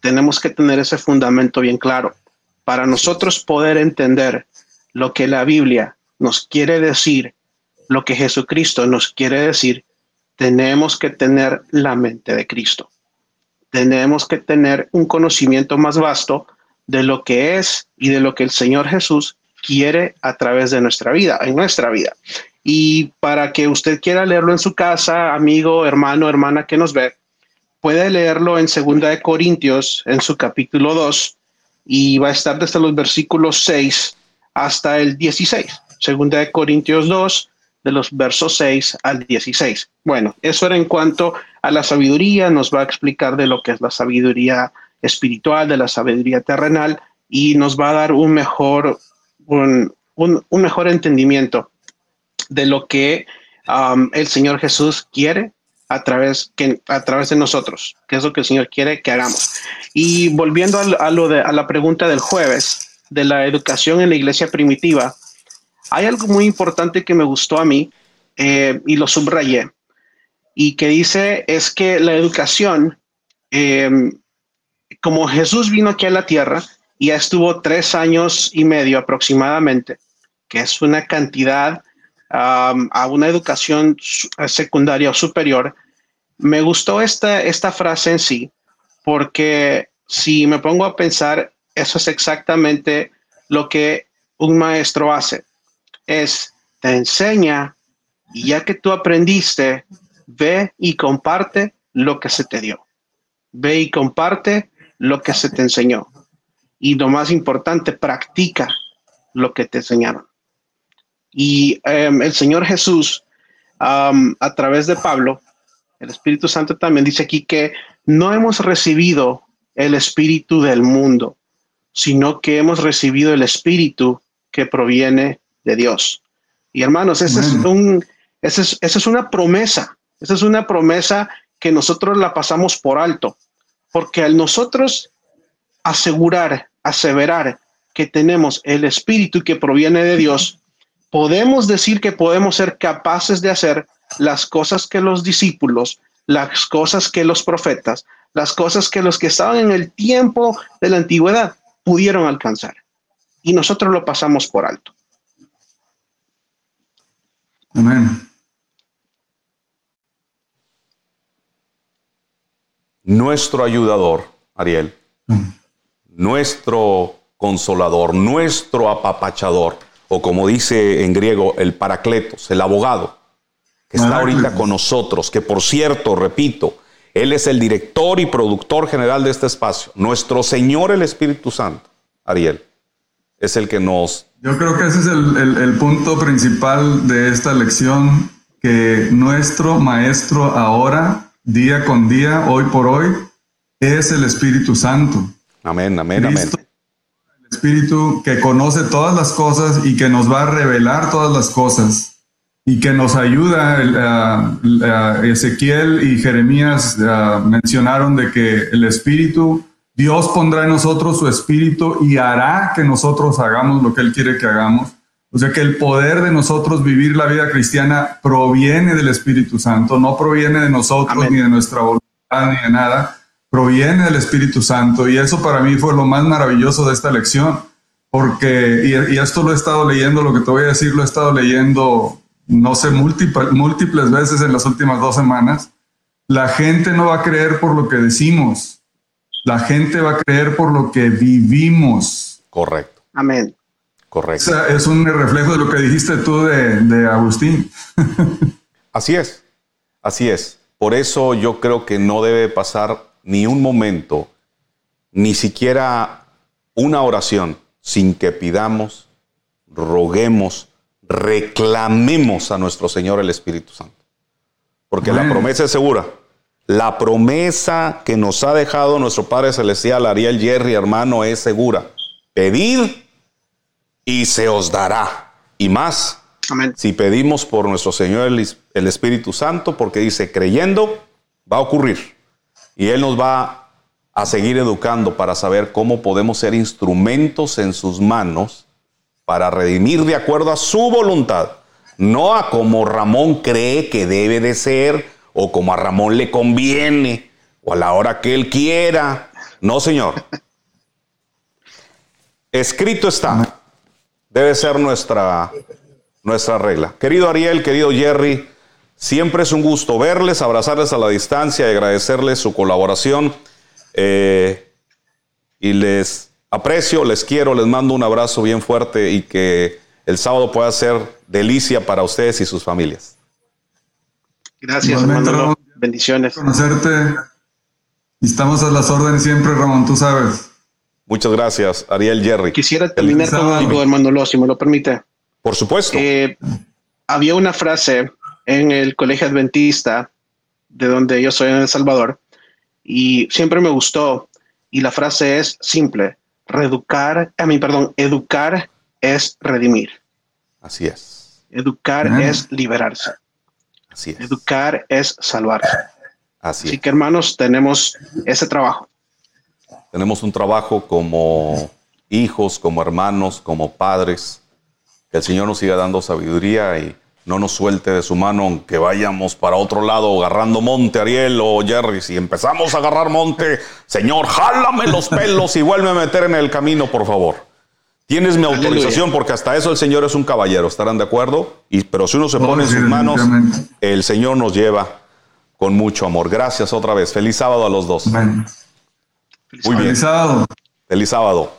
Tenemos 0.00 0.40
que 0.40 0.50
tener 0.50 0.78
ese 0.78 0.98
fundamento 0.98 1.60
bien 1.60 1.78
claro. 1.78 2.14
Para 2.64 2.86
nosotros 2.86 3.40
poder 3.40 3.76
entender 3.76 4.46
lo 4.92 5.12
que 5.12 5.26
la 5.26 5.44
Biblia 5.44 5.96
nos 6.18 6.46
quiere 6.46 6.80
decir, 6.80 7.34
lo 7.88 8.04
que 8.04 8.14
Jesucristo 8.14 8.86
nos 8.86 9.08
quiere 9.08 9.40
decir, 9.40 9.84
tenemos 10.36 10.98
que 10.98 11.10
tener 11.10 11.62
la 11.70 11.96
mente 11.96 12.34
de 12.34 12.46
Cristo 12.46 12.88
tenemos 13.72 14.28
que 14.28 14.36
tener 14.36 14.88
un 14.92 15.06
conocimiento 15.06 15.78
más 15.78 15.96
vasto 15.96 16.46
de 16.86 17.02
lo 17.02 17.24
que 17.24 17.56
es 17.56 17.88
y 17.96 18.10
de 18.10 18.20
lo 18.20 18.34
que 18.34 18.44
el 18.44 18.50
Señor 18.50 18.86
Jesús 18.86 19.36
quiere 19.66 20.14
a 20.20 20.36
través 20.36 20.70
de 20.70 20.80
nuestra 20.82 21.10
vida, 21.10 21.38
en 21.40 21.56
nuestra 21.56 21.88
vida. 21.90 22.12
Y 22.62 23.12
para 23.18 23.52
que 23.52 23.66
usted 23.68 24.00
quiera 24.00 24.26
leerlo 24.26 24.52
en 24.52 24.58
su 24.58 24.74
casa, 24.74 25.34
amigo, 25.34 25.86
hermano, 25.86 26.28
hermana 26.28 26.66
que 26.66 26.76
nos 26.76 26.92
ve, 26.92 27.14
puede 27.80 28.10
leerlo 28.10 28.58
en 28.58 28.68
Segunda 28.68 29.08
de 29.08 29.22
Corintios, 29.22 30.02
en 30.04 30.20
su 30.20 30.36
capítulo 30.36 30.92
2, 30.92 31.38
y 31.84 32.18
va 32.18 32.28
a 32.28 32.32
estar 32.32 32.58
desde 32.58 32.80
los 32.80 32.94
versículos 32.94 33.64
6 33.64 34.16
hasta 34.54 34.98
el 34.98 35.16
16. 35.16 35.66
Segunda 35.98 36.38
de 36.38 36.50
Corintios 36.50 37.08
2, 37.08 37.50
de 37.84 37.92
los 37.92 38.16
versos 38.16 38.56
6 38.56 38.98
al 39.02 39.26
16. 39.26 39.90
Bueno, 40.04 40.34
eso 40.42 40.66
era 40.66 40.76
en 40.76 40.84
cuanto 40.84 41.34
a 41.62 41.70
la 41.70 41.82
sabiduría, 41.82 42.50
nos 42.50 42.72
va 42.72 42.80
a 42.80 42.84
explicar 42.84 43.36
de 43.36 43.46
lo 43.46 43.62
que 43.62 43.72
es 43.72 43.80
la 43.80 43.90
sabiduría 43.90 44.72
espiritual, 45.00 45.68
de 45.68 45.76
la 45.76 45.88
sabiduría 45.88 46.40
terrenal, 46.40 47.00
y 47.28 47.54
nos 47.54 47.78
va 47.78 47.90
a 47.90 47.94
dar 47.94 48.12
un 48.12 48.32
mejor, 48.32 48.98
un, 49.46 49.92
mejor 50.50 50.88
entendimiento 50.88 51.70
de 52.48 52.66
lo 52.66 52.86
que 52.86 53.26
um, 53.66 54.10
el 54.12 54.26
Señor 54.26 54.58
Jesús 54.58 55.08
quiere 55.12 55.52
a 55.92 56.04
través, 56.04 56.52
que, 56.56 56.80
a 56.88 57.04
través 57.04 57.28
de 57.28 57.36
nosotros, 57.36 57.96
que 58.08 58.16
es 58.16 58.24
lo 58.24 58.32
que 58.32 58.40
el 58.40 58.46
Señor 58.46 58.68
quiere 58.68 59.02
que 59.02 59.10
hagamos. 59.10 59.54
Y 59.92 60.28
volviendo 60.30 60.78
a, 60.78 61.10
lo 61.10 61.28
de, 61.28 61.40
a 61.40 61.52
la 61.52 61.66
pregunta 61.66 62.08
del 62.08 62.20
jueves, 62.20 63.00
de 63.10 63.24
la 63.24 63.46
educación 63.46 64.00
en 64.00 64.08
la 64.08 64.16
iglesia 64.16 64.48
primitiva, 64.48 65.14
hay 65.90 66.06
algo 66.06 66.26
muy 66.26 66.46
importante 66.46 67.04
que 67.04 67.14
me 67.14 67.24
gustó 67.24 67.58
a 67.58 67.64
mí 67.64 67.90
eh, 68.36 68.80
y 68.86 68.96
lo 68.96 69.06
subrayé 69.06 69.70
y 70.54 70.76
que 70.76 70.88
dice 70.88 71.44
es 71.48 71.70
que 71.70 72.00
la 72.00 72.14
educación, 72.14 72.98
em, 73.50 74.12
como 75.00 75.26
Jesús 75.26 75.70
vino 75.70 75.90
aquí 75.90 76.06
a 76.06 76.10
la 76.10 76.26
tierra 76.26 76.62
y 76.98 77.08
ya 77.08 77.16
estuvo 77.16 77.60
tres 77.60 77.94
años 77.94 78.50
y 78.52 78.64
medio 78.64 78.98
aproximadamente, 78.98 79.98
que 80.48 80.60
es 80.60 80.80
una 80.82 81.06
cantidad 81.06 81.82
a 82.32 83.06
una 83.10 83.28
educación 83.28 83.96
secundaria 84.46 85.10
o 85.10 85.14
superior, 85.14 85.74
me 86.38 86.60
gustó 86.60 87.00
esta, 87.00 87.42
esta 87.42 87.70
frase 87.70 88.12
en 88.12 88.18
sí, 88.18 88.50
porque 89.04 89.90
si 90.06 90.46
me 90.46 90.58
pongo 90.58 90.84
a 90.84 90.96
pensar, 90.96 91.52
eso 91.74 91.98
es 91.98 92.08
exactamente 92.08 93.12
lo 93.48 93.68
que 93.68 94.06
un 94.38 94.58
maestro 94.58 95.12
hace 95.12 95.44
es, 96.06 96.52
te 96.80 96.96
enseña 96.96 97.76
y 98.34 98.48
ya 98.48 98.64
que 98.64 98.74
tú 98.74 98.92
aprendiste, 98.92 99.84
ve 100.26 100.72
y 100.78 100.96
comparte 100.96 101.74
lo 101.92 102.18
que 102.18 102.28
se 102.28 102.44
te 102.44 102.60
dio. 102.60 102.86
Ve 103.52 103.80
y 103.80 103.90
comparte 103.90 104.70
lo 104.98 105.22
que 105.22 105.34
se 105.34 105.50
te 105.50 105.62
enseñó. 105.62 106.08
Y 106.78 106.94
lo 106.94 107.08
más 107.08 107.30
importante, 107.30 107.92
practica 107.92 108.68
lo 109.34 109.52
que 109.52 109.66
te 109.66 109.78
enseñaron. 109.78 110.26
Y 111.32 111.80
em, 111.84 112.22
el 112.22 112.32
Señor 112.32 112.64
Jesús, 112.64 113.24
a 113.78 114.54
través 114.54 114.86
de 114.86 114.94
Pablo, 114.94 115.40
el 115.98 116.10
Espíritu 116.10 116.46
Santo 116.46 116.76
también 116.76 117.04
dice 117.04 117.24
aquí 117.24 117.44
que 117.44 117.72
no 118.04 118.32
hemos 118.32 118.60
recibido 118.60 119.42
el 119.74 119.94
Espíritu 119.94 120.62
del 120.62 120.82
mundo, 120.82 121.36
sino 121.92 122.40
que 122.40 122.58
hemos 122.58 122.80
recibido 122.80 123.32
el 123.32 123.42
Espíritu 123.42 124.20
que 124.50 124.66
proviene 124.66 125.40
de 125.64 125.76
Dios. 125.76 126.22
Y 126.72 126.82
hermanos, 126.82 127.22
esa 127.22 127.40
es, 127.40 127.52
un, 127.52 128.04
esa 128.40 128.62
es, 128.62 128.78
esa 128.80 128.98
es 128.98 129.06
una 129.06 129.30
promesa, 129.30 129.96
esa 130.20 130.34
es 130.34 130.42
una 130.42 130.66
promesa 130.66 131.28
que 131.58 131.70
nosotros 131.70 132.16
la 132.16 132.34
pasamos 132.34 132.78
por 132.78 132.98
alto, 132.98 133.36
porque 133.92 134.22
al 134.22 134.36
nosotros 134.36 135.10
asegurar, 135.84 136.68
aseverar 136.82 137.60
que 137.94 138.06
tenemos 138.06 138.60
el 138.64 138.84
Espíritu 138.84 139.42
que 139.44 139.56
proviene 139.56 140.02
de 140.02 140.16
Dios, 140.16 140.58
podemos 141.12 141.68
decir 141.68 142.00
que 142.00 142.10
podemos 142.10 142.56
ser 142.56 142.78
capaces 142.78 143.42
de 143.42 143.50
hacer 143.50 143.86
las 144.18 144.46
cosas 144.46 144.86
que 144.86 145.02
los 145.02 145.22
discípulos, 145.22 146.00
las 146.26 146.64
cosas 146.64 147.10
que 147.10 147.22
los 147.22 147.42
profetas, 147.42 148.06
las 148.32 148.54
cosas 148.54 148.88
que 148.88 149.02
los 149.02 149.18
que 149.18 149.26
estaban 149.26 149.58
en 149.58 149.72
el 149.72 149.92
tiempo 149.92 150.58
de 150.80 150.88
la 150.88 150.96
antigüedad 150.96 151.54
pudieron 151.84 152.26
alcanzar. 152.26 152.74
Y 153.42 153.52
nosotros 153.52 153.92
lo 153.92 154.06
pasamos 154.06 154.46
por 154.46 154.64
alto. 154.64 154.94
Amén. 157.74 158.30
Nuestro 163.02 163.64
ayudador, 163.64 164.30
Ariel, 164.54 164.94
mm. 165.26 165.48
nuestro 166.06 167.16
consolador, 167.36 168.14
nuestro 168.14 168.88
apapachador, 168.88 169.76
o 170.14 170.20
como 170.20 170.46
dice 170.46 171.04
en 171.04 171.14
griego, 171.14 171.54
el 171.56 171.72
paracletos, 171.72 172.50
el 172.50 172.60
abogado, 172.60 173.18
que 173.88 173.96
está 173.96 174.18
ahorita 174.18 174.54
con 174.54 174.68
nosotros, 174.68 175.30
que 175.30 175.40
por 175.40 175.62
cierto, 175.62 176.14
repito, 176.14 176.76
él 177.14 177.32
es 177.32 177.46
el 177.46 177.58
director 177.58 178.20
y 178.20 178.26
productor 178.26 178.88
general 178.88 179.24
de 179.24 179.30
este 179.30 179.46
espacio. 179.46 179.90
Nuestro 179.94 180.42
Señor 180.42 180.90
el 180.90 181.00
Espíritu 181.00 181.50
Santo, 181.50 181.88
Ariel, 182.26 182.62
es 183.38 183.56
el 183.56 183.68
que 183.68 183.80
nos 183.80 184.26
yo 184.42 184.58
creo 184.58 184.76
que 184.76 184.86
ese 184.88 184.98
es 184.98 185.06
el, 185.06 185.76
punto 185.78 186.18
principal 186.18 187.06
de 187.06 187.30
esta 187.30 187.54
lección, 187.54 188.28
que 188.60 189.08
nuestro 189.12 189.78
maestro 189.78 190.44
ahora, 190.58 191.30
día 191.44 191.84
con 191.84 192.08
día, 192.08 192.46
hoy 192.48 192.64
por 192.64 192.88
hoy, 192.88 193.06
es 193.78 194.10
el 194.10 194.24
Espíritu 194.24 194.74
Santo. 194.74 195.30
Amén, 195.62 195.96
amén, 195.98 196.26
amén. 196.26 196.50
Espíritu 197.52 198.22
que 198.24 198.40
conoce 198.40 198.84
todas 198.84 199.14
las 199.14 199.32
cosas 199.32 199.84
y 199.84 199.96
que 199.96 200.08
nos 200.08 200.30
va 200.30 200.42
a 200.42 200.46
revelar 200.46 201.10
todas 201.10 201.32
las 201.32 201.50
cosas 201.50 202.16
y 202.64 202.80
que 202.80 202.92
nos 202.92 203.14
ayuda. 203.14 204.58
Ezequiel 205.22 206.02
y 206.02 206.18
Jeremías 206.18 206.98
mencionaron 207.44 208.16
de 208.16 208.30
que 208.30 208.68
el 208.72 208.84
Espíritu, 208.84 209.64
Dios 209.94 210.28
pondrá 210.28 210.64
en 210.64 210.70
nosotros 210.70 211.18
su 211.18 211.28
Espíritu 211.28 211.98
y 212.00 212.16
hará 212.16 212.72
que 212.74 212.82
nosotros 212.82 213.38
hagamos 213.38 213.82
lo 213.82 213.92
que 213.92 214.00
Él 214.00 214.12
quiere 214.12 214.38
que 214.38 214.46
hagamos. 214.46 214.92
O 215.30 215.38
sea 215.38 215.52
que 215.52 215.60
el 215.60 215.76
poder 215.76 216.22
de 216.22 216.30
nosotros 216.30 216.82
vivir 216.82 217.16
la 217.16 217.26
vida 217.26 217.50
cristiana 217.50 218.18
proviene 218.22 218.94
del 218.94 219.08
Espíritu 219.08 219.58
Santo, 219.58 219.98
no 219.98 220.16
proviene 220.16 220.60
de 220.60 220.70
nosotros 220.70 221.30
ni 221.30 221.38
de 221.38 221.48
nuestra 221.48 221.80
voluntad 221.80 222.50
ni 222.50 222.56
de 222.62 222.70
nada, 222.70 223.18
proviene 223.52 224.04
del 224.04 224.16
Espíritu 224.16 224.62
Santo. 224.62 225.06
Y 225.06 225.18
eso 225.18 225.42
para 225.42 225.60
mí 225.60 225.76
fue 225.76 225.94
lo 225.94 226.06
más 226.06 226.24
maravilloso 226.24 226.86
de 226.86 226.94
esta 226.94 227.10
lección, 227.10 227.60
porque, 228.08 228.82
y, 229.10 229.18
esto 229.18 229.42
lo 229.42 229.52
he 229.52 229.54
estado 229.54 229.86
leyendo, 229.86 230.22
lo 230.22 230.32
que 230.32 230.40
te 230.40 230.50
voy 230.50 230.62
a 230.64 230.68
decir, 230.68 230.94
lo 230.94 231.02
he 231.02 231.04
estado 231.04 231.34
leyendo, 231.34 232.18
no 232.46 232.74
sé, 232.74 232.88
múltiples, 232.88 233.52
múltiples 233.52 234.10
veces 234.10 234.40
en 234.40 234.54
las 234.54 234.64
últimas 234.64 235.00
dos 235.00 235.16
semanas. 235.16 235.70
La 236.28 236.48
gente 236.48 236.92
no 236.92 237.06
va 237.06 237.16
a 237.16 237.22
creer 237.22 237.60
por 237.60 237.76
lo 237.76 237.90
que 237.90 237.96
decimos, 237.96 238.80
la 239.44 239.58
gente 239.58 240.00
va 240.00 240.12
a 240.12 240.16
creer 240.16 240.56
por 240.56 240.72
lo 240.72 240.90
que 240.90 241.10
vivimos. 241.10 242.42
Correcto. 242.48 243.02
Amén. 243.12 243.54
Correcto. 244.08 244.66
es 244.66 244.86
un 244.86 245.04
reflejo 245.04 245.52
de 245.52 245.58
lo 245.58 245.68
que 245.68 245.78
dijiste 245.78 246.16
tú 246.18 246.44
de, 246.44 247.06
Agustín. 247.06 247.70
así 248.92 249.14
es, 249.14 249.44
así 250.02 250.30
es. 250.30 250.58
Por 250.78 250.94
eso 250.94 251.34
yo 251.34 251.60
creo 251.60 251.84
que 251.84 251.98
no 251.98 252.22
debe 252.22 252.48
pasar 252.48 253.11
ni 253.22 253.46
un 253.46 253.62
momento, 253.62 254.28
ni 255.10 255.34
siquiera 255.34 256.26
una 256.74 257.02
oración, 257.02 257.56
sin 257.80 258.14
que 258.14 258.32
pidamos, 258.32 259.08
roguemos, 259.66 260.68
reclamemos 261.02 262.50
a 262.50 262.58
nuestro 262.58 262.88
Señor 262.88 263.20
el 263.20 263.30
Espíritu 263.30 263.72
Santo. 263.72 264.04
Porque 264.88 265.12
la 265.12 265.28
promesa 265.28 265.64
es 265.64 265.70
segura. 265.70 266.06
La 266.66 266.98
promesa 266.98 268.02
que 268.04 268.16
nos 268.16 268.44
ha 268.44 268.54
dejado 268.54 268.98
nuestro 268.98 269.24
Padre 269.24 269.52
Celestial, 269.52 270.06
Ariel 270.06 270.38
Jerry, 270.38 270.74
hermano, 270.74 271.24
es 271.24 271.40
segura. 271.40 271.90
Pedid 272.34 272.90
y 274.04 274.26
se 274.26 274.48
os 274.48 274.70
dará. 274.70 275.32
Y 275.58 275.68
más, 275.68 276.20
si 276.76 276.92
pedimos 276.92 277.46
por 277.46 277.68
nuestro 277.68 277.92
Señor 277.92 278.28
el, 278.28 278.86
Espíritu 278.86 279.32
Santo, 279.32 279.76
porque 279.76 280.00
dice, 280.00 280.30
creyendo, 280.30 281.02
va 281.50 281.56
a 281.56 281.60
ocurrir. 281.60 282.11
Y 282.76 282.88
Él 282.88 283.00
nos 283.00 283.18
va 283.18 283.68
a 284.14 284.26
seguir 284.26 284.58
educando 284.58 285.16
para 285.16 285.34
saber 285.34 285.72
cómo 285.72 286.02
podemos 286.02 286.38
ser 286.38 286.54
instrumentos 286.54 287.58
en 287.58 287.72
sus 287.72 288.00
manos 288.00 288.66
para 289.24 289.50
redimir 289.50 290.04
de 290.04 290.14
acuerdo 290.14 290.52
a 290.52 290.56
su 290.56 290.90
voluntad, 290.90 291.52
no 291.96 292.34
a 292.34 292.50
como 292.50 292.84
Ramón 292.84 293.36
cree 293.36 293.88
que 293.88 294.06
debe 294.06 294.40
de 294.40 294.54
ser 294.54 295.06
o 295.32 295.52
como 295.52 295.72
a 295.72 295.76
Ramón 295.76 296.16
le 296.16 296.30
conviene 296.30 297.30
o 297.62 297.72
a 297.72 297.76
la 297.76 297.92
hora 297.92 298.20
que 298.20 298.34
él 298.34 298.50
quiera. 298.50 299.30
No, 299.60 299.80
Señor. 299.80 300.14
Escrito 302.50 303.08
está 303.08 303.60
debe 304.32 304.54
ser 304.54 304.78
nuestra, 304.78 305.52
nuestra 306.22 306.58
regla. 306.58 306.94
Querido 306.98 307.28
Ariel, 307.28 307.62
querido 307.62 307.90
Jerry, 307.90 308.48
siempre 309.02 309.42
es 309.42 309.50
un 309.50 309.62
gusto 309.62 309.98
verles, 309.98 310.42
abrazarles 310.42 310.92
a 310.92 310.98
la 310.98 311.08
distancia 311.08 311.66
y 311.66 311.72
agradecerles 311.72 312.38
su 312.38 312.54
colaboración. 312.54 313.34
Eh, 313.94 314.72
y 315.58 315.72
les 315.72 316.30
aprecio, 316.50 317.04
les 317.04 317.24
quiero, 317.24 317.52
les 317.52 317.66
mando 317.66 317.94
un 317.94 318.04
abrazo 318.04 318.42
bien 318.42 318.62
fuerte 318.62 319.10
y 319.10 319.22
que 319.22 319.80
el 320.06 320.18
sábado 320.18 320.52
pueda 320.52 320.70
ser 320.70 321.00
delicia 321.26 321.84
para 321.84 322.04
ustedes 322.04 322.40
y 322.40 322.46
sus 322.46 322.62
familias. 322.62 323.16
Gracias, 324.60 325.02
hermano. 325.02 325.54
Bendiciones. 325.74 326.34
Conocerte. 326.34 327.16
Estamos 328.20 328.62
a 328.62 328.70
las 328.70 328.88
órdenes 328.88 329.24
siempre, 329.24 329.52
Ramón, 329.52 329.84
tú 329.84 329.96
sabes. 329.96 330.48
Muchas 331.06 331.32
gracias, 331.32 331.86
Ariel 331.88 332.22
Jerry. 332.22 332.52
Quisiera 332.52 332.94
terminar 332.94 333.30
con 333.30 333.52
algo, 333.52 333.82
hermano 333.82 334.12
Lo, 334.12 334.24
si 334.24 334.38
me 334.38 334.46
lo 334.46 334.56
permite. 334.56 335.02
Por 335.42 335.56
supuesto. 335.56 335.98
Eh, 335.98 336.38
había 337.08 337.34
una 337.34 337.52
frase 337.52 338.12
en 338.46 338.72
el 338.72 338.96
colegio 338.96 339.26
adventista, 339.26 340.10
de 340.68 340.88
donde 340.88 341.20
yo 341.20 341.30
soy 341.30 341.50
en 341.50 341.56
El 341.56 341.68
Salvador, 341.68 342.20
y 342.82 343.28
siempre 343.30 343.60
me 343.60 343.68
gustó. 343.68 344.28
Y 344.70 344.80
la 344.80 344.90
frase 344.90 345.38
es 345.38 345.58
simple: 345.60 346.16
reeducar, 346.46 347.32
a 347.36 347.46
mí, 347.46 347.58
perdón, 347.58 347.92
educar 347.96 348.70
es 349.00 349.36
redimir. 349.40 349.90
Así 350.60 350.86
es. 350.86 351.42
Educar 351.50 352.06
es 352.22 352.50
liberarse. 352.50 353.12
Así 353.90 354.10
es. 354.10 354.20
Educar 354.20 354.86
es 354.88 355.16
salvarse. 355.20 355.76
Así, 356.40 356.68
Así 356.68 356.78
que, 356.78 356.88
hermanos, 356.88 357.36
tenemos 357.36 357.96
ese 358.24 358.46
trabajo. 358.46 358.88
Tenemos 359.92 360.22
un 360.22 360.32
trabajo 360.32 360.86
como 360.86 361.70
hijos, 362.08 362.58
como 362.58 362.80
hermanos, 362.80 363.40
como 363.40 363.72
padres. 363.72 364.40
Que 365.10 365.18
el 365.18 365.22
Señor 365.22 365.46
nos 365.46 365.58
siga 365.58 365.76
dando 365.76 366.00
sabiduría 366.00 366.78
y 366.78 366.96
no 367.24 367.38
nos 367.38 367.52
suelte 367.52 367.90
de 367.90 368.02
su 368.02 368.16
mano, 368.16 368.44
aunque 368.44 368.78
vayamos 368.78 369.36
para 369.36 369.56
otro 369.56 369.82
lado 369.82 370.18
agarrando 370.18 370.60
monte, 370.60 370.98
Ariel 371.00 371.40
o 371.40 371.60
Jerry. 371.64 372.00
Si 372.00 372.16
empezamos 372.16 372.74
a 372.74 372.78
agarrar 372.78 373.10
monte, 373.10 373.60
Señor, 373.86 374.26
jálame 374.26 374.88
los 374.88 375.08
pelos 375.08 375.54
y 375.56 375.62
vuelve 375.62 375.90
a 375.90 375.94
meter 375.94 376.24
en 376.24 376.34
el 376.34 376.50
camino, 376.50 376.86
por 376.86 377.06
favor. 377.06 377.36
Tienes 378.06 378.36
mi 378.36 378.44
autorización 378.44 379.10
porque 379.10 379.32
hasta 379.32 379.56
eso 379.56 379.70
el 379.70 379.76
Señor 379.76 380.04
es 380.04 380.14
un 380.14 380.24
caballero, 380.24 380.66
¿estarán 380.66 380.98
de 380.98 381.04
acuerdo? 381.04 381.62
Y, 381.70 381.84
pero 381.84 382.06
si 382.06 382.16
uno 382.16 382.28
se 382.28 382.38
pone 382.38 382.64
en 382.64 382.68
sus 382.68 382.80
manos, 382.80 383.20
el 383.80 384.02
Señor 384.02 384.36
nos 384.36 384.52
lleva 384.52 384.86
con 385.56 385.74
mucho 385.74 386.04
amor. 386.04 386.28
Gracias 386.28 386.72
otra 386.72 386.92
vez. 386.92 387.12
Feliz 387.12 387.36
sábado 387.36 387.64
a 387.64 387.70
los 387.70 387.86
dos. 387.86 388.08
Muy 388.08 388.24
bien. 388.24 388.46
Feliz 389.78 390.00
sábado. 390.00 390.44
Feliz 390.88 391.08
sábado. 391.08 391.52